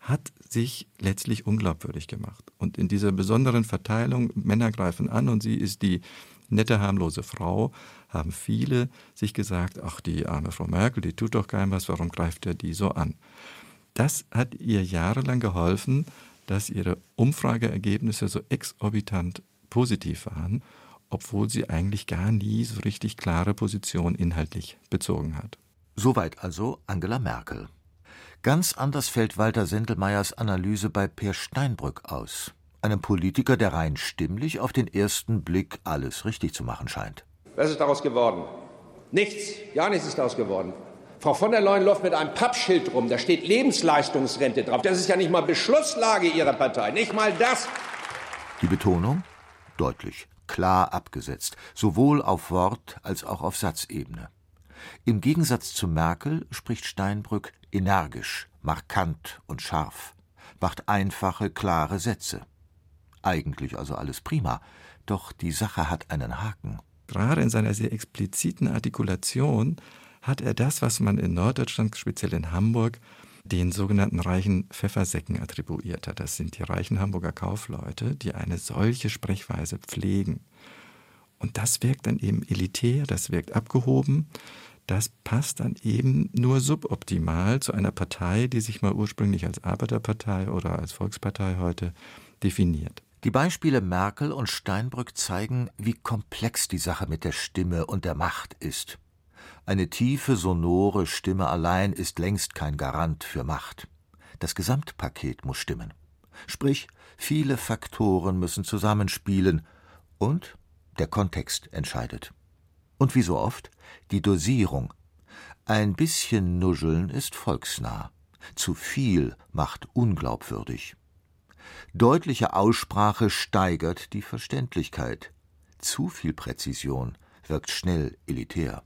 hat 0.00 0.32
sich 0.48 0.88
letztlich 1.00 1.46
unglaubwürdig 1.46 2.08
gemacht. 2.08 2.44
Und 2.58 2.76
in 2.76 2.88
dieser 2.88 3.12
besonderen 3.12 3.64
Verteilung, 3.64 4.32
Männer 4.34 4.72
greifen 4.72 5.08
an 5.08 5.28
und 5.28 5.42
sie 5.42 5.54
ist 5.54 5.82
die 5.82 6.00
nette, 6.48 6.80
harmlose 6.80 7.22
Frau, 7.22 7.72
haben 8.08 8.32
viele 8.32 8.88
sich 9.14 9.32
gesagt, 9.32 9.80
ach, 9.80 10.00
die 10.00 10.26
arme 10.26 10.50
Frau 10.50 10.66
Merkel, 10.66 11.02
die 11.02 11.12
tut 11.12 11.34
doch 11.34 11.46
keinem 11.46 11.70
was, 11.70 11.88
warum 11.88 12.08
greift 12.08 12.46
er 12.46 12.54
die 12.54 12.74
so 12.74 12.90
an? 12.90 13.14
Das 13.94 14.24
hat 14.30 14.54
ihr 14.56 14.82
jahrelang 14.82 15.40
geholfen, 15.40 16.06
dass 16.46 16.70
ihre 16.70 16.98
Umfrageergebnisse 17.16 18.28
so 18.28 18.40
exorbitant 18.48 19.42
positiv 19.70 20.26
waren 20.26 20.62
obwohl 21.12 21.48
sie 21.50 21.68
eigentlich 21.68 22.06
gar 22.06 22.32
nie 22.32 22.64
so 22.64 22.80
richtig 22.80 23.16
klare 23.16 23.54
Position 23.54 24.14
inhaltlich 24.14 24.78
bezogen 24.88 25.36
hat. 25.36 25.58
Soweit 25.94 26.42
also 26.42 26.78
Angela 26.86 27.18
Merkel. 27.18 27.68
Ganz 28.42 28.72
anders 28.72 29.08
fällt 29.08 29.36
Walter 29.36 29.66
Sendelmeyers 29.66 30.32
Analyse 30.32 30.90
bei 30.90 31.06
Per 31.06 31.34
Steinbrück 31.34 32.10
aus, 32.10 32.52
einem 32.80 33.00
Politiker, 33.00 33.56
der 33.56 33.72
rein 33.74 33.96
stimmlich 33.96 34.58
auf 34.58 34.72
den 34.72 34.88
ersten 34.88 35.42
Blick 35.42 35.78
alles 35.84 36.24
richtig 36.24 36.54
zu 36.54 36.64
machen 36.64 36.88
scheint. 36.88 37.24
Was 37.56 37.70
ist 37.70 37.78
daraus 37.78 38.02
geworden? 38.02 38.44
Nichts, 39.10 39.52
ja 39.74 39.90
nichts 39.90 40.08
ist 40.08 40.16
daraus 40.16 40.34
geworden. 40.34 40.72
Frau 41.22 41.34
von 41.34 41.52
der 41.52 41.60
Leyen 41.60 41.84
läuft 41.84 42.02
mit 42.02 42.14
einem 42.14 42.34
Pappschild 42.34 42.92
rum, 42.92 43.08
da 43.08 43.16
steht 43.16 43.46
Lebensleistungsrente 43.46 44.64
drauf. 44.64 44.82
Das 44.82 44.98
ist 44.98 45.08
ja 45.08 45.16
nicht 45.16 45.30
mal 45.30 45.42
Beschlusslage 45.42 46.26
Ihrer 46.26 46.52
Partei, 46.52 46.90
nicht 46.90 47.14
mal 47.14 47.32
das. 47.32 47.68
Die 48.60 48.66
Betonung? 48.66 49.22
Deutlich 49.76 50.26
klar 50.52 50.92
abgesetzt, 50.92 51.56
sowohl 51.74 52.20
auf 52.20 52.50
Wort 52.50 52.98
als 53.02 53.24
auch 53.24 53.40
auf 53.40 53.56
Satzebene. 53.56 54.28
Im 55.06 55.22
Gegensatz 55.22 55.72
zu 55.72 55.88
Merkel 55.88 56.46
spricht 56.50 56.84
Steinbrück 56.84 57.54
energisch, 57.70 58.48
markant 58.60 59.40
und 59.46 59.62
scharf, 59.62 60.14
macht 60.60 60.90
einfache, 60.90 61.48
klare 61.48 61.98
Sätze. 61.98 62.42
Eigentlich 63.22 63.78
also 63.78 63.94
alles 63.94 64.20
prima, 64.20 64.60
doch 65.06 65.32
die 65.32 65.52
Sache 65.52 65.88
hat 65.88 66.10
einen 66.10 66.42
Haken. 66.42 66.80
Gerade 67.06 67.40
in 67.40 67.48
seiner 67.48 67.72
sehr 67.72 67.92
expliziten 67.92 68.68
Artikulation 68.68 69.76
hat 70.22 70.40
er 70.40 70.54
das, 70.54 70.80
was 70.80 71.00
man 71.00 71.18
in 71.18 71.34
Norddeutschland, 71.34 71.96
speziell 71.96 72.32
in 72.32 72.52
Hamburg, 72.52 73.00
den 73.44 73.72
sogenannten 73.72 74.20
reichen 74.20 74.64
Pfeffersäcken 74.70 75.40
attribuiert 75.40 76.06
hat. 76.06 76.20
Das 76.20 76.36
sind 76.36 76.56
die 76.58 76.62
reichen 76.62 77.00
Hamburger 77.00 77.32
Kaufleute, 77.32 78.14
die 78.14 78.34
eine 78.34 78.58
solche 78.58 79.10
Sprechweise 79.10 79.78
pflegen. 79.78 80.40
Und 81.38 81.58
das 81.58 81.82
wirkt 81.82 82.06
dann 82.06 82.18
eben 82.18 82.42
elitär, 82.48 83.04
das 83.04 83.30
wirkt 83.32 83.52
abgehoben, 83.52 84.28
das 84.86 85.10
passt 85.24 85.60
dann 85.60 85.74
eben 85.82 86.30
nur 86.32 86.60
suboptimal 86.60 87.60
zu 87.60 87.72
einer 87.72 87.90
Partei, 87.90 88.46
die 88.46 88.60
sich 88.60 88.82
mal 88.82 88.92
ursprünglich 88.92 89.44
als 89.46 89.62
Arbeiterpartei 89.62 90.48
oder 90.48 90.78
als 90.78 90.92
Volkspartei 90.92 91.56
heute 91.58 91.92
definiert. 92.42 93.02
Die 93.24 93.30
Beispiele 93.30 93.80
Merkel 93.80 94.32
und 94.32 94.48
Steinbrück 94.48 95.16
zeigen, 95.16 95.70
wie 95.78 95.92
komplex 95.94 96.66
die 96.66 96.78
Sache 96.78 97.06
mit 97.08 97.22
der 97.22 97.32
Stimme 97.32 97.86
und 97.86 98.04
der 98.04 98.16
Macht 98.16 98.54
ist. 98.54 98.98
Eine 99.64 99.88
tiefe, 99.88 100.34
sonore 100.34 101.06
Stimme 101.06 101.46
allein 101.46 101.92
ist 101.92 102.18
längst 102.18 102.54
kein 102.54 102.76
Garant 102.76 103.22
für 103.22 103.44
Macht. 103.44 103.86
Das 104.40 104.56
Gesamtpaket 104.56 105.44
muss 105.44 105.58
stimmen. 105.58 105.94
Sprich, 106.48 106.88
viele 107.16 107.56
Faktoren 107.56 108.40
müssen 108.40 108.64
zusammenspielen 108.64 109.64
und 110.18 110.58
der 110.98 111.06
Kontext 111.06 111.72
entscheidet. 111.72 112.32
Und 112.98 113.14
wie 113.14 113.22
so 113.22 113.38
oft, 113.38 113.70
die 114.10 114.20
Dosierung. 114.20 114.92
Ein 115.64 115.94
bisschen 115.94 116.58
Nuscheln 116.58 117.08
ist 117.08 117.36
volksnah. 117.36 118.10
Zu 118.56 118.74
viel 118.74 119.36
macht 119.52 119.86
unglaubwürdig. 119.92 120.96
Deutliche 121.94 122.54
Aussprache 122.54 123.30
steigert 123.30 124.12
die 124.12 124.22
Verständlichkeit. 124.22 125.32
Zu 125.78 126.08
viel 126.08 126.32
Präzision 126.32 127.16
wirkt 127.46 127.70
schnell 127.70 128.18
elitär. 128.26 128.82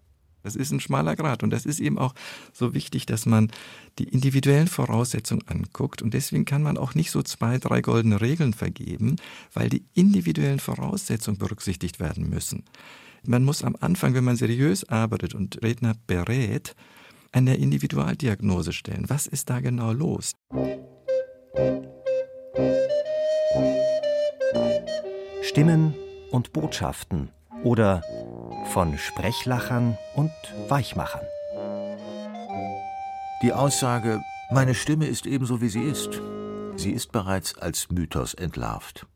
Das 0.46 0.54
ist 0.54 0.70
ein 0.70 0.78
schmaler 0.78 1.16
Grad 1.16 1.42
und 1.42 1.50
das 1.50 1.66
ist 1.66 1.80
eben 1.80 1.98
auch 1.98 2.14
so 2.52 2.72
wichtig, 2.72 3.04
dass 3.04 3.26
man 3.26 3.50
die 3.98 4.04
individuellen 4.04 4.68
Voraussetzungen 4.68 5.42
anguckt 5.48 6.02
und 6.02 6.14
deswegen 6.14 6.44
kann 6.44 6.62
man 6.62 6.78
auch 6.78 6.94
nicht 6.94 7.10
so 7.10 7.20
zwei, 7.24 7.58
drei 7.58 7.80
goldene 7.80 8.20
Regeln 8.20 8.54
vergeben, 8.54 9.16
weil 9.52 9.68
die 9.68 9.82
individuellen 9.94 10.60
Voraussetzungen 10.60 11.36
berücksichtigt 11.36 11.98
werden 11.98 12.30
müssen. 12.30 12.62
Man 13.24 13.42
muss 13.42 13.64
am 13.64 13.74
Anfang, 13.80 14.14
wenn 14.14 14.22
man 14.22 14.36
seriös 14.36 14.88
arbeitet 14.88 15.34
und 15.34 15.60
Redner 15.64 15.94
berät, 16.06 16.76
eine 17.32 17.56
Individualdiagnose 17.56 18.72
stellen. 18.72 19.06
Was 19.08 19.26
ist 19.26 19.50
da 19.50 19.58
genau 19.58 19.90
los? 19.90 20.30
Stimmen 25.42 25.92
und 26.30 26.52
Botschaften 26.52 27.30
oder 27.64 28.04
von 28.76 28.98
Sprechlachern 28.98 29.96
und 30.14 30.30
Weichmachern. 30.68 31.24
Die 33.40 33.54
Aussage, 33.54 34.20
meine 34.50 34.74
Stimme 34.74 35.06
ist 35.06 35.24
ebenso 35.24 35.62
wie 35.62 35.70
sie 35.70 35.80
ist, 35.80 36.20
sie 36.76 36.90
ist 36.90 37.10
bereits 37.10 37.56
als 37.56 37.90
Mythos 37.90 38.34
entlarvt. 38.34 39.06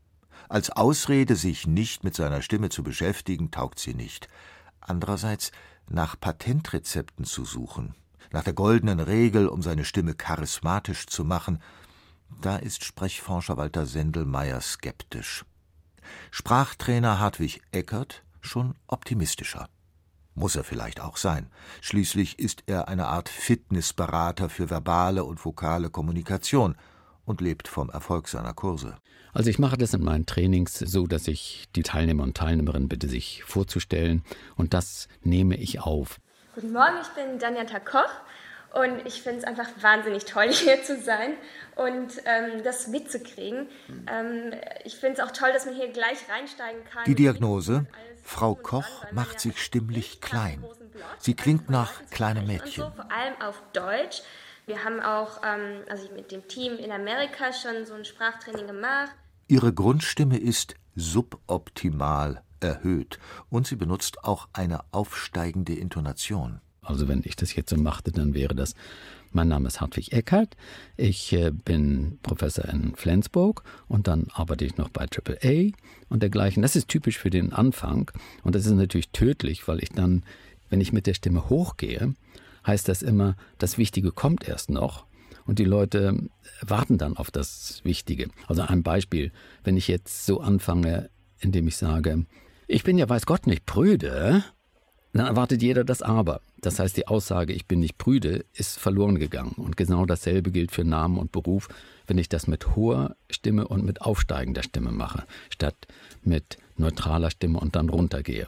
Als 0.49 0.71
Ausrede, 0.71 1.35
sich 1.35 1.67
nicht 1.67 2.03
mit 2.03 2.15
seiner 2.15 2.41
Stimme 2.41 2.69
zu 2.69 2.81
beschäftigen, 2.81 3.51
taugt 3.51 3.77
sie 3.77 3.93
nicht. 3.93 4.29
Andererseits, 4.79 5.51
nach 5.87 6.19
Patentrezepten 6.19 7.25
zu 7.25 7.45
suchen, 7.45 7.93
nach 8.31 8.43
der 8.43 8.53
goldenen 8.53 8.99
Regel, 8.99 9.47
um 9.47 9.61
seine 9.61 9.85
Stimme 9.85 10.15
charismatisch 10.15 11.05
zu 11.05 11.23
machen, 11.23 11.61
da 12.41 12.55
ist 12.55 12.83
Sprechforscher 12.83 13.57
Walter 13.57 13.85
Sendelmeier 13.85 14.59
skeptisch. 14.59 15.45
Sprachtrainer 16.31 17.19
Hartwig 17.19 17.61
Eckert 17.71 18.23
schon 18.41 18.75
optimistischer. 18.87 19.67
Muss 20.33 20.55
er 20.55 20.63
vielleicht 20.63 21.01
auch 21.01 21.17
sein. 21.17 21.49
Schließlich 21.81 22.39
ist 22.39 22.63
er 22.65 22.87
eine 22.87 23.07
Art 23.07 23.29
Fitnessberater 23.29 24.49
für 24.49 24.69
verbale 24.69 25.23
und 25.23 25.43
vokale 25.43 25.89
Kommunikation 25.89 26.75
und 27.25 27.41
lebt 27.41 27.67
vom 27.67 27.89
Erfolg 27.89 28.27
seiner 28.27 28.53
Kurse. 28.53 28.97
Also 29.33 29.49
ich 29.49 29.59
mache 29.59 29.77
das 29.77 29.93
in 29.93 30.03
meinen 30.03 30.25
Trainings 30.25 30.79
so, 30.79 31.07
dass 31.07 31.27
ich 31.27 31.65
die 31.75 31.83
Teilnehmer 31.83 32.23
und 32.23 32.35
Teilnehmerinnen 32.35 32.89
bitte, 32.89 33.07
sich 33.07 33.43
vorzustellen 33.43 34.23
und 34.55 34.73
das 34.73 35.07
nehme 35.21 35.55
ich 35.55 35.79
auf. 35.79 36.19
Guten 36.55 36.73
Morgen, 36.73 36.95
ich 37.01 37.07
bin 37.09 37.39
Daniata 37.39 37.79
Koch 37.79 38.09
und 38.73 39.05
ich 39.05 39.21
finde 39.21 39.39
es 39.39 39.43
einfach 39.43 39.69
wahnsinnig 39.81 40.25
toll, 40.25 40.47
hier 40.51 40.83
zu 40.83 40.99
sein 41.01 41.33
und 41.75 42.11
ähm, 42.25 42.63
das 42.63 42.87
mitzukriegen. 42.87 43.67
Ähm, 44.07 44.53
ich 44.85 44.95
finde 44.95 45.21
es 45.21 45.27
auch 45.27 45.31
toll, 45.31 45.51
dass 45.53 45.65
man 45.65 45.75
hier 45.75 45.89
gleich 45.89 46.29
reinsteigen 46.29 46.83
kann. 46.85 47.03
Die 47.05 47.15
Diagnose? 47.15 47.85
Frau 48.23 48.55
Koch 48.55 49.05
macht 49.11 49.39
sich 49.39 49.61
stimmlich 49.61 50.21
klein. 50.21 50.63
Sie 51.19 51.33
klingt 51.33 51.69
nach 51.69 51.91
kleinem 52.11 52.47
Mädchen. 52.47 52.83
So, 52.83 52.91
vor 52.91 53.11
allem 53.11 53.41
auf 53.41 53.61
Deutsch. 53.73 54.21
Wir 54.67 54.83
haben 54.83 54.99
auch, 54.99 55.41
ähm, 55.43 55.83
also 55.89 56.07
mit 56.13 56.31
dem 56.31 56.47
Team 56.47 56.77
in 56.77 56.91
Amerika 56.91 57.51
schon 57.51 57.85
so 57.85 57.93
ein 57.93 58.05
Sprachtraining 58.05 58.67
gemacht. 58.67 59.11
Ihre 59.47 59.73
Grundstimme 59.73 60.37
ist 60.37 60.75
suboptimal 60.95 62.43
erhöht 62.59 63.19
und 63.49 63.65
sie 63.65 63.75
benutzt 63.75 64.23
auch 64.23 64.47
eine 64.53 64.81
aufsteigende 64.91 65.73
Intonation. 65.73 66.61
Also 66.83 67.07
wenn 67.07 67.21
ich 67.23 67.35
das 67.35 67.55
jetzt 67.55 67.69
so 67.69 67.77
machte, 67.77 68.11
dann 68.11 68.33
wäre 68.33 68.55
das, 68.55 68.73
mein 69.31 69.47
Name 69.47 69.67
ist 69.67 69.81
Hartwig 69.81 70.13
Eckert, 70.13 70.57
ich 70.97 71.31
äh, 71.31 71.51
bin 71.51 72.17
Professor 72.23 72.65
in 72.65 72.95
Flensburg 72.95 73.63
und 73.87 74.07
dann 74.07 74.27
arbeite 74.33 74.65
ich 74.65 74.77
noch 74.77 74.89
bei 74.89 75.05
AAA 75.05 75.71
und 76.09 76.23
dergleichen. 76.23 76.63
Das 76.63 76.75
ist 76.75 76.87
typisch 76.87 77.19
für 77.19 77.29
den 77.29 77.53
Anfang 77.53 78.11
und 78.43 78.55
das 78.55 78.65
ist 78.65 78.71
natürlich 78.71 79.09
tödlich, 79.09 79.67
weil 79.67 79.81
ich 79.83 79.89
dann, 79.89 80.23
wenn 80.69 80.81
ich 80.81 80.91
mit 80.91 81.05
der 81.05 81.13
Stimme 81.13 81.49
hochgehe, 81.49 82.15
heißt 82.65 82.89
das 82.89 83.03
immer, 83.03 83.35
das 83.59 83.77
Wichtige 83.77 84.11
kommt 84.11 84.47
erst 84.47 84.71
noch 84.71 85.05
und 85.45 85.59
die 85.59 85.65
Leute 85.65 86.29
warten 86.61 86.97
dann 86.97 87.15
auf 87.15 87.29
das 87.29 87.81
Wichtige. 87.83 88.29
Also 88.47 88.63
ein 88.63 88.81
Beispiel, 88.81 89.31
wenn 89.63 89.77
ich 89.77 89.87
jetzt 89.87 90.25
so 90.25 90.41
anfange, 90.41 91.11
indem 91.39 91.67
ich 91.67 91.77
sage, 91.77 92.25
ich 92.67 92.83
bin 92.83 92.97
ja 92.97 93.07
weiß 93.07 93.27
Gott 93.27 93.45
nicht 93.45 93.67
prüde, 93.67 94.43
dann 95.19 95.27
erwartet 95.27 95.61
jeder 95.61 95.83
das 95.83 96.01
Aber. 96.01 96.41
Das 96.61 96.79
heißt, 96.79 96.95
die 96.95 97.07
Aussage, 97.07 97.53
ich 97.53 97.65
bin 97.65 97.79
nicht 97.79 97.97
prüde, 97.97 98.45
ist 98.53 98.79
verloren 98.79 99.19
gegangen. 99.19 99.53
Und 99.57 99.75
genau 99.75 100.05
dasselbe 100.05 100.51
gilt 100.51 100.71
für 100.71 100.83
Namen 100.83 101.17
und 101.17 101.31
Beruf, 101.31 101.67
wenn 102.07 102.17
ich 102.17 102.29
das 102.29 102.47
mit 102.47 102.75
hoher 102.75 103.15
Stimme 103.29 103.67
und 103.67 103.83
mit 103.83 104.01
aufsteigender 104.01 104.63
Stimme 104.63 104.91
mache, 104.91 105.25
statt 105.49 105.75
mit 106.23 106.57
neutraler 106.77 107.31
Stimme 107.31 107.59
und 107.59 107.75
dann 107.75 107.89
runtergehe. 107.89 108.47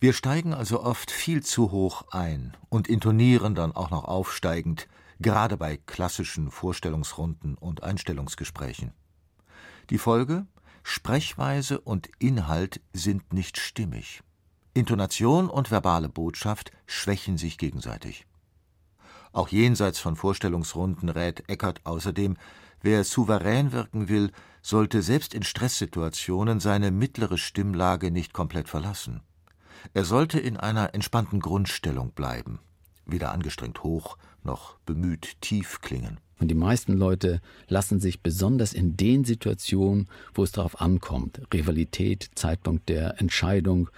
Wir 0.00 0.12
steigen 0.12 0.52
also 0.52 0.82
oft 0.82 1.10
viel 1.10 1.42
zu 1.42 1.70
hoch 1.70 2.06
ein 2.10 2.56
und 2.68 2.88
intonieren 2.88 3.54
dann 3.54 3.72
auch 3.72 3.90
noch 3.90 4.04
aufsteigend, 4.04 4.88
gerade 5.20 5.56
bei 5.56 5.76
klassischen 5.76 6.50
Vorstellungsrunden 6.50 7.54
und 7.54 7.82
Einstellungsgesprächen. 7.82 8.92
Die 9.90 9.98
Folge? 9.98 10.46
Sprechweise 10.82 11.80
und 11.80 12.08
Inhalt 12.18 12.80
sind 12.92 13.32
nicht 13.32 13.58
stimmig. 13.58 14.22
Intonation 14.74 15.50
und 15.50 15.70
verbale 15.70 16.08
Botschaft 16.08 16.70
schwächen 16.86 17.36
sich 17.36 17.58
gegenseitig. 17.58 18.26
Auch 19.32 19.48
jenseits 19.48 19.98
von 19.98 20.16
Vorstellungsrunden 20.16 21.10
rät 21.10 21.48
Eckert 21.48 21.80
außerdem, 21.84 22.36
wer 22.80 23.04
souverän 23.04 23.72
wirken 23.72 24.08
will, 24.08 24.32
sollte 24.62 25.02
selbst 25.02 25.34
in 25.34 25.42
Stresssituationen 25.42 26.60
seine 26.60 26.90
mittlere 26.90 27.36
Stimmlage 27.36 28.10
nicht 28.10 28.32
komplett 28.32 28.68
verlassen. 28.68 29.20
Er 29.92 30.04
sollte 30.04 30.40
in 30.40 30.56
einer 30.56 30.94
entspannten 30.94 31.40
Grundstellung 31.40 32.12
bleiben, 32.12 32.60
weder 33.04 33.32
angestrengt 33.32 33.82
hoch 33.82 34.16
noch 34.42 34.78
bemüht 34.86 35.40
tief 35.40 35.80
klingen. 35.80 36.18
Und 36.42 36.48
die 36.48 36.56
meisten 36.56 36.94
Leute 36.94 37.40
lassen 37.68 38.00
sich 38.00 38.20
besonders 38.20 38.72
in 38.72 38.96
den 38.96 39.24
Situationen, 39.24 40.08
wo 40.34 40.42
es 40.42 40.50
darauf 40.50 40.80
ankommt, 40.80 41.40
Rivalität, 41.54 42.30
Zeitpunkt 42.34 42.88
der 42.88 43.20
Entscheidung, 43.20 43.90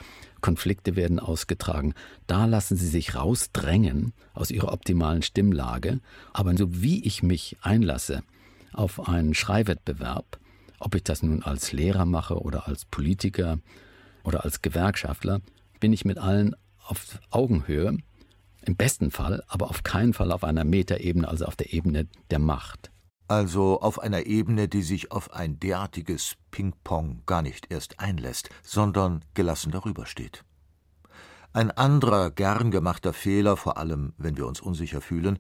Konflikte 0.43 0.95
werden 0.95 1.21
ausgetragen. 1.21 1.95
Da 2.27 2.45
lassen 2.45 2.77
sie 2.77 2.87
sich 2.87 3.15
rausdrängen 3.15 4.13
aus 4.35 4.51
ihrer 4.51 4.75
optimalen 4.75 5.23
Stimmlage. 5.23 6.01
Aber 6.35 6.55
so 6.55 6.83
wie 6.83 7.03
ich 7.03 7.23
mich 7.23 7.57
einlasse 7.63 8.23
auf 8.75 9.09
einen 9.09 9.33
Schreiwettbewerb, 9.33 10.39
ob 10.79 10.95
ich 10.97 11.03
das 11.03 11.23
nun 11.23 11.43
als 11.43 11.73
Lehrer 11.73 12.05
mache 12.05 12.39
oder 12.39 12.69
als 12.69 12.85
Politiker 12.85 13.59
oder 14.23 14.45
als 14.45 14.61
Gewerkschaftler, 14.61 15.41
bin 15.81 15.95
ich 15.95 16.05
mit 16.05 16.19
allen 16.19 16.55
auf 16.87 17.19
Augenhöhe, 17.31 17.97
im 18.69 18.77
besten 18.77 19.11
Fall, 19.11 19.43
aber 19.49 19.69
auf 19.69 19.83
keinen 19.83 20.15
Fall 20.15 20.33
auf 20.33 20.45
einer 20.45 20.65
Metaebene, 20.65 21.29
also 21.29 21.47
auf 21.47 21.57
der 21.57 21.73
Ebene 21.73 22.07
der 22.31 22.39
Macht 22.39 22.91
also 23.29 23.81
auf 23.81 23.99
einer 23.99 24.27
Ebene, 24.27 24.69
die 24.69 24.83
sich 24.83 25.13
auf 25.13 25.33
ein 25.33 25.59
derartiges 25.59 26.37
Ping-Pong 26.51 27.23
gar 27.27 27.43
nicht 27.43 27.71
erst 27.71 28.01
einlässt, 28.01 28.51
sondern 28.63 29.25
gelassen 29.35 29.73
darüber 29.73 30.07
steht. 30.07 30.45
Ein 31.53 31.71
anderer 31.71 32.31
gern 32.31 32.71
gemachter 32.71 33.13
Fehler, 33.13 33.57
vor 33.57 33.79
allem 33.79 34.13
wenn 34.19 34.37
wir 34.37 34.47
uns 34.47 34.61
unsicher 34.61 35.01
fühlen, 35.01 35.39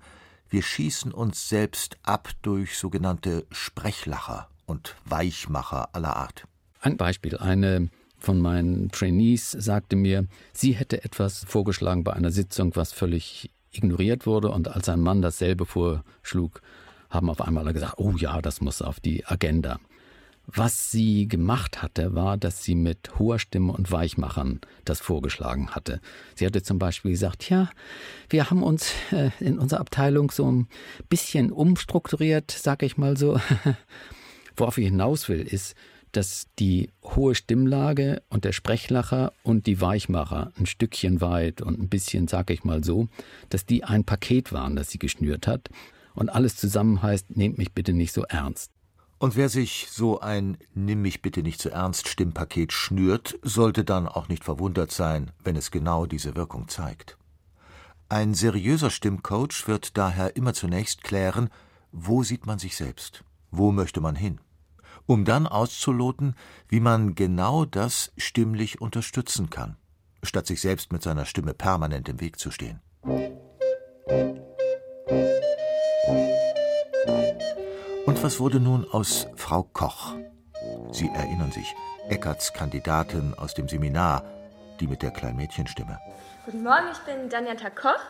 wir 0.48 0.62
schießen 0.62 1.12
uns 1.12 1.48
selbst 1.48 1.96
ab 2.02 2.30
durch 2.42 2.78
sogenannte 2.78 3.46
Sprechlacher 3.50 4.48
und 4.66 4.96
Weichmacher 5.04 5.94
aller 5.94 6.16
Art. 6.16 6.46
Ein 6.80 6.96
Beispiel. 6.96 7.36
Eine 7.36 7.88
von 8.24 8.40
meinen 8.40 8.90
Trainees 8.90 9.50
sagte 9.52 9.96
mir, 9.96 10.26
sie 10.52 10.72
hätte 10.72 11.04
etwas 11.04 11.44
vorgeschlagen 11.46 12.04
bei 12.04 12.14
einer 12.14 12.30
Sitzung, 12.30 12.74
was 12.74 12.92
völlig 12.92 13.50
ignoriert 13.70 14.26
wurde, 14.26 14.50
und 14.50 14.68
als 14.68 14.88
ein 14.88 15.00
Mann 15.00 15.22
dasselbe 15.22 15.66
vorschlug, 15.66 16.62
haben 17.10 17.30
auf 17.30 17.40
einmal 17.40 17.72
gesagt, 17.72 17.94
oh 17.98 18.14
ja, 18.16 18.40
das 18.40 18.60
muss 18.60 18.82
auf 18.82 18.98
die 18.98 19.24
Agenda. 19.26 19.78
Was 20.46 20.90
sie 20.90 21.26
gemacht 21.26 21.82
hatte, 21.82 22.14
war, 22.14 22.36
dass 22.36 22.64
sie 22.64 22.74
mit 22.74 23.18
hoher 23.18 23.38
Stimme 23.38 23.72
und 23.72 23.90
Weichmachern 23.90 24.60
das 24.84 25.00
vorgeschlagen 25.00 25.70
hatte. 25.70 26.00
Sie 26.34 26.44
hatte 26.44 26.62
zum 26.62 26.78
Beispiel 26.78 27.12
gesagt, 27.12 27.48
ja, 27.48 27.70
wir 28.28 28.50
haben 28.50 28.62
uns 28.62 28.92
äh, 29.10 29.30
in 29.40 29.58
unserer 29.58 29.80
Abteilung 29.80 30.30
so 30.30 30.50
ein 30.50 30.68
bisschen 31.08 31.50
umstrukturiert, 31.50 32.50
sag 32.50 32.82
ich 32.82 32.98
mal 32.98 33.16
so. 33.16 33.40
Worauf 34.56 34.76
ich 34.76 34.86
hinaus 34.86 35.28
will, 35.30 35.40
ist, 35.40 35.74
dass 36.16 36.46
die 36.58 36.90
hohe 37.02 37.34
Stimmlage 37.34 38.22
und 38.28 38.44
der 38.44 38.52
Sprechlacher 38.52 39.32
und 39.42 39.66
die 39.66 39.80
Weichmacher 39.80 40.52
ein 40.58 40.66
Stückchen 40.66 41.20
weit 41.20 41.60
und 41.60 41.78
ein 41.78 41.88
bisschen, 41.88 42.28
sag 42.28 42.50
ich 42.50 42.64
mal 42.64 42.84
so, 42.84 43.08
dass 43.48 43.66
die 43.66 43.84
ein 43.84 44.04
Paket 44.04 44.52
waren, 44.52 44.76
das 44.76 44.90
sie 44.90 44.98
geschnürt 44.98 45.46
hat 45.46 45.70
und 46.14 46.28
alles 46.28 46.56
zusammen 46.56 47.02
heißt, 47.02 47.36
nehmt 47.36 47.58
mich 47.58 47.72
bitte 47.72 47.92
nicht 47.92 48.12
so 48.12 48.22
ernst. 48.24 48.70
Und 49.18 49.36
wer 49.36 49.48
sich 49.48 49.88
so 49.90 50.20
ein 50.20 50.58
Nimm 50.74 51.02
mich 51.02 51.22
bitte 51.22 51.42
nicht 51.42 51.60
so 51.60 51.68
ernst 51.68 52.08
Stimmpaket 52.08 52.72
schnürt, 52.72 53.38
sollte 53.42 53.84
dann 53.84 54.06
auch 54.06 54.28
nicht 54.28 54.44
verwundert 54.44 54.90
sein, 54.90 55.30
wenn 55.42 55.56
es 55.56 55.70
genau 55.70 56.06
diese 56.06 56.36
Wirkung 56.36 56.68
zeigt. 56.68 57.16
Ein 58.08 58.34
seriöser 58.34 58.90
Stimmcoach 58.90 59.66
wird 59.66 59.96
daher 59.96 60.36
immer 60.36 60.52
zunächst 60.52 61.02
klären, 61.02 61.48
wo 61.90 62.22
sieht 62.22 62.46
man 62.46 62.58
sich 62.58 62.76
selbst, 62.76 63.24
wo 63.50 63.72
möchte 63.72 64.00
man 64.00 64.14
hin, 64.14 64.40
um 65.06 65.24
dann 65.24 65.46
auszuloten, 65.46 66.34
wie 66.68 66.80
man 66.80 67.14
genau 67.14 67.64
das 67.64 68.12
stimmlich 68.16 68.80
unterstützen 68.80 69.50
kann, 69.50 69.76
statt 70.22 70.46
sich 70.46 70.60
selbst 70.60 70.92
mit 70.92 71.02
seiner 71.02 71.24
Stimme 71.24 71.54
permanent 71.54 72.08
im 72.08 72.20
Weg 72.20 72.38
zu 72.38 72.50
stehen. 72.50 72.80
Und 78.06 78.22
was 78.22 78.40
wurde 78.40 78.60
nun 78.60 78.86
aus 78.90 79.26
Frau 79.36 79.62
Koch? 79.64 80.14
Sie 80.92 81.08
erinnern 81.08 81.52
sich, 81.52 81.74
Eckerts 82.08 82.52
Kandidatin 82.52 83.34
aus 83.34 83.54
dem 83.54 83.68
Seminar, 83.68 84.22
die 84.80 84.86
mit 84.86 85.02
der 85.02 85.10
Kleinmädchenstimme. 85.10 85.98
Guten 86.44 86.62
Morgen, 86.62 86.86
ich 86.92 86.98
bin 86.98 87.28
Daniata 87.30 87.70
Koch 87.70 88.00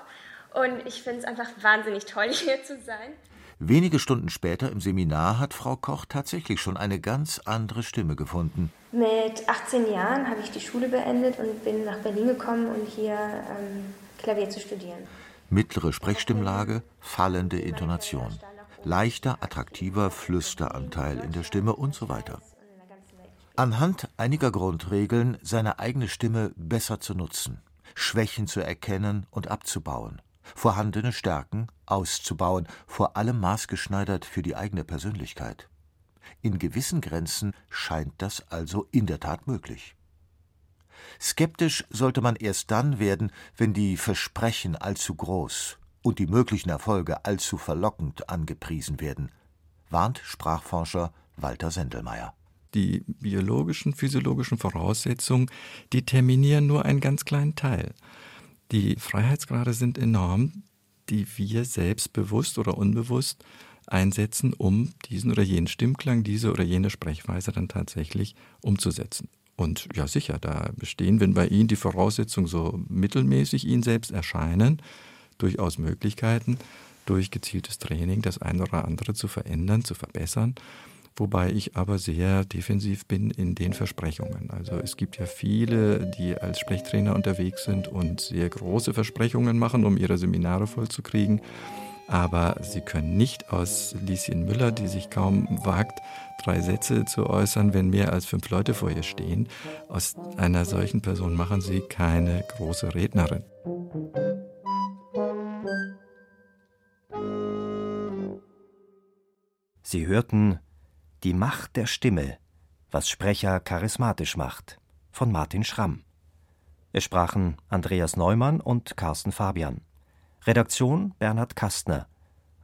und 0.52 0.86
ich 0.86 1.02
finde 1.02 1.20
es 1.20 1.24
einfach 1.24 1.48
wahnsinnig 1.60 2.04
toll, 2.04 2.28
hier 2.32 2.62
zu 2.64 2.80
sein. 2.80 3.12
Wenige 3.58 3.98
Stunden 3.98 4.28
später 4.28 4.70
im 4.70 4.80
Seminar 4.80 5.38
hat 5.38 5.54
Frau 5.54 5.76
Koch 5.76 6.04
tatsächlich 6.08 6.60
schon 6.60 6.76
eine 6.76 7.00
ganz 7.00 7.40
andere 7.44 7.82
Stimme 7.82 8.16
gefunden. 8.16 8.72
Mit 8.92 9.48
18 9.48 9.92
Jahren 9.92 10.28
habe 10.28 10.40
ich 10.42 10.50
die 10.50 10.60
Schule 10.60 10.88
beendet 10.88 11.38
und 11.38 11.64
bin 11.64 11.84
nach 11.84 11.98
Berlin 11.98 12.26
gekommen, 12.26 12.66
um 12.66 12.86
hier 12.86 13.14
ähm, 13.14 13.94
Klavier 14.18 14.50
zu 14.50 14.60
studieren. 14.60 15.06
Mittlere 15.50 15.92
Sprechstimmlage, 15.92 16.82
fallende 17.00 17.58
Intonation 17.58 18.38
leichter, 18.84 19.42
attraktiver 19.42 20.10
Flüsteranteil 20.10 21.18
in 21.20 21.32
der 21.32 21.42
Stimme 21.42 21.74
und 21.74 21.94
so 21.94 22.08
weiter. 22.08 22.40
Anhand 23.56 24.08
einiger 24.16 24.50
Grundregeln 24.50 25.38
seine 25.42 25.78
eigene 25.78 26.08
Stimme 26.08 26.52
besser 26.56 27.00
zu 27.00 27.14
nutzen, 27.14 27.62
Schwächen 27.94 28.46
zu 28.46 28.60
erkennen 28.60 29.26
und 29.30 29.48
abzubauen, 29.48 30.20
vorhandene 30.54 31.12
Stärken 31.12 31.68
auszubauen, 31.86 32.68
vor 32.86 33.16
allem 33.16 33.40
maßgeschneidert 33.40 34.24
für 34.24 34.42
die 34.42 34.56
eigene 34.56 34.84
Persönlichkeit. 34.84 35.68
In 36.42 36.58
gewissen 36.58 37.00
Grenzen 37.00 37.54
scheint 37.70 38.12
das 38.18 38.50
also 38.50 38.86
in 38.90 39.06
der 39.06 39.20
Tat 39.20 39.46
möglich. 39.46 39.96
Skeptisch 41.20 41.84
sollte 41.90 42.20
man 42.20 42.36
erst 42.36 42.70
dann 42.70 42.98
werden, 42.98 43.32
wenn 43.56 43.72
die 43.72 43.96
Versprechen 43.96 44.76
allzu 44.76 45.14
groß 45.14 45.78
und 46.02 46.18
die 46.18 46.26
möglichen 46.26 46.70
Erfolge 46.70 47.24
allzu 47.24 47.56
verlockend 47.56 48.28
angepriesen 48.28 49.00
werden, 49.00 49.30
warnt 49.90 50.20
Sprachforscher 50.24 51.12
Walter 51.36 51.70
Sendelmeier. 51.70 52.34
Die 52.74 53.04
biologischen, 53.06 53.94
physiologischen 53.94 54.58
Voraussetzungen 54.58 55.50
determinieren 55.92 56.66
nur 56.66 56.84
einen 56.84 57.00
ganz 57.00 57.24
kleinen 57.24 57.54
Teil. 57.54 57.94
Die 58.72 58.96
Freiheitsgrade 58.96 59.72
sind 59.72 59.98
enorm, 59.98 60.64
die 61.10 61.26
wir 61.36 61.64
selbst 61.64 62.12
bewusst 62.12 62.58
oder 62.58 62.76
unbewusst 62.76 63.44
einsetzen, 63.86 64.54
um 64.54 64.90
diesen 65.10 65.30
oder 65.30 65.42
jenen 65.42 65.66
Stimmklang, 65.66 66.24
diese 66.24 66.50
oder 66.50 66.64
jene 66.64 66.90
Sprechweise 66.90 67.52
dann 67.52 67.68
tatsächlich 67.68 68.34
umzusetzen. 68.62 69.28
Und 69.56 69.88
ja, 69.94 70.08
sicher, 70.08 70.38
da 70.40 70.70
bestehen, 70.76 71.20
wenn 71.20 71.34
bei 71.34 71.46
Ihnen 71.46 71.68
die 71.68 71.76
Voraussetzungen 71.76 72.48
so 72.48 72.80
mittelmäßig 72.88 73.66
Ihnen 73.66 73.82
selbst 73.82 74.10
erscheinen, 74.10 74.82
durchaus 75.38 75.78
Möglichkeiten, 75.78 76.58
durch 77.06 77.30
gezieltes 77.30 77.78
Training 77.78 78.22
das 78.22 78.38
eine 78.38 78.62
oder 78.62 78.86
andere 78.86 79.14
zu 79.14 79.28
verändern, 79.28 79.84
zu 79.84 79.94
verbessern. 79.94 80.54
Wobei 81.16 81.50
ich 81.50 81.76
aber 81.76 81.98
sehr 81.98 82.44
defensiv 82.44 83.06
bin 83.06 83.30
in 83.30 83.54
den 83.54 83.72
Versprechungen. 83.72 84.50
Also 84.50 84.76
es 84.76 84.96
gibt 84.96 85.16
ja 85.16 85.26
viele, 85.26 86.10
die 86.18 86.36
als 86.36 86.58
Sprechtrainer 86.58 87.14
unterwegs 87.14 87.64
sind 87.64 87.86
und 87.86 88.20
sehr 88.20 88.48
große 88.48 88.92
Versprechungen 88.94 89.56
machen, 89.56 89.84
um 89.84 89.96
ihre 89.96 90.18
Seminare 90.18 90.66
vollzukriegen. 90.66 91.40
Aber 92.08 92.56
sie 92.62 92.80
können 92.80 93.16
nicht 93.16 93.50
aus 93.50 93.94
Lieschen 94.04 94.44
Müller, 94.44 94.72
die 94.72 94.88
sich 94.88 95.08
kaum 95.08 95.48
wagt, 95.64 96.00
drei 96.42 96.60
Sätze 96.60 97.04
zu 97.04 97.30
äußern, 97.30 97.72
wenn 97.72 97.90
mehr 97.90 98.12
als 98.12 98.26
fünf 98.26 98.50
Leute 98.50 98.74
vor 98.74 98.90
ihr 98.90 99.04
stehen. 99.04 99.48
Aus 99.88 100.16
einer 100.36 100.64
solchen 100.64 101.00
Person 101.00 101.34
machen 101.34 101.60
sie 101.60 101.80
keine 101.80 102.44
große 102.56 102.94
Rednerin. 102.94 103.44
Sie 109.82 110.06
hörten 110.06 110.58
Die 111.24 111.32
Macht 111.32 111.76
der 111.76 111.86
Stimme, 111.86 112.36
was 112.90 113.08
Sprecher 113.08 113.58
charismatisch 113.58 114.36
macht, 114.36 114.78
von 115.10 115.32
Martin 115.32 115.64
Schramm. 115.64 116.04
Es 116.92 117.04
sprachen 117.04 117.56
Andreas 117.70 118.18
Neumann 118.18 118.60
und 118.60 118.98
Carsten 118.98 119.32
Fabian. 119.32 119.80
Redaktion 120.42 121.14
Bernhard 121.18 121.56
Kastner. 121.56 122.08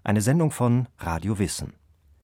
Eine 0.04 0.20
Sendung 0.20 0.50
von 0.50 0.88
Radio 0.98 1.38
Wissen. 1.38 1.72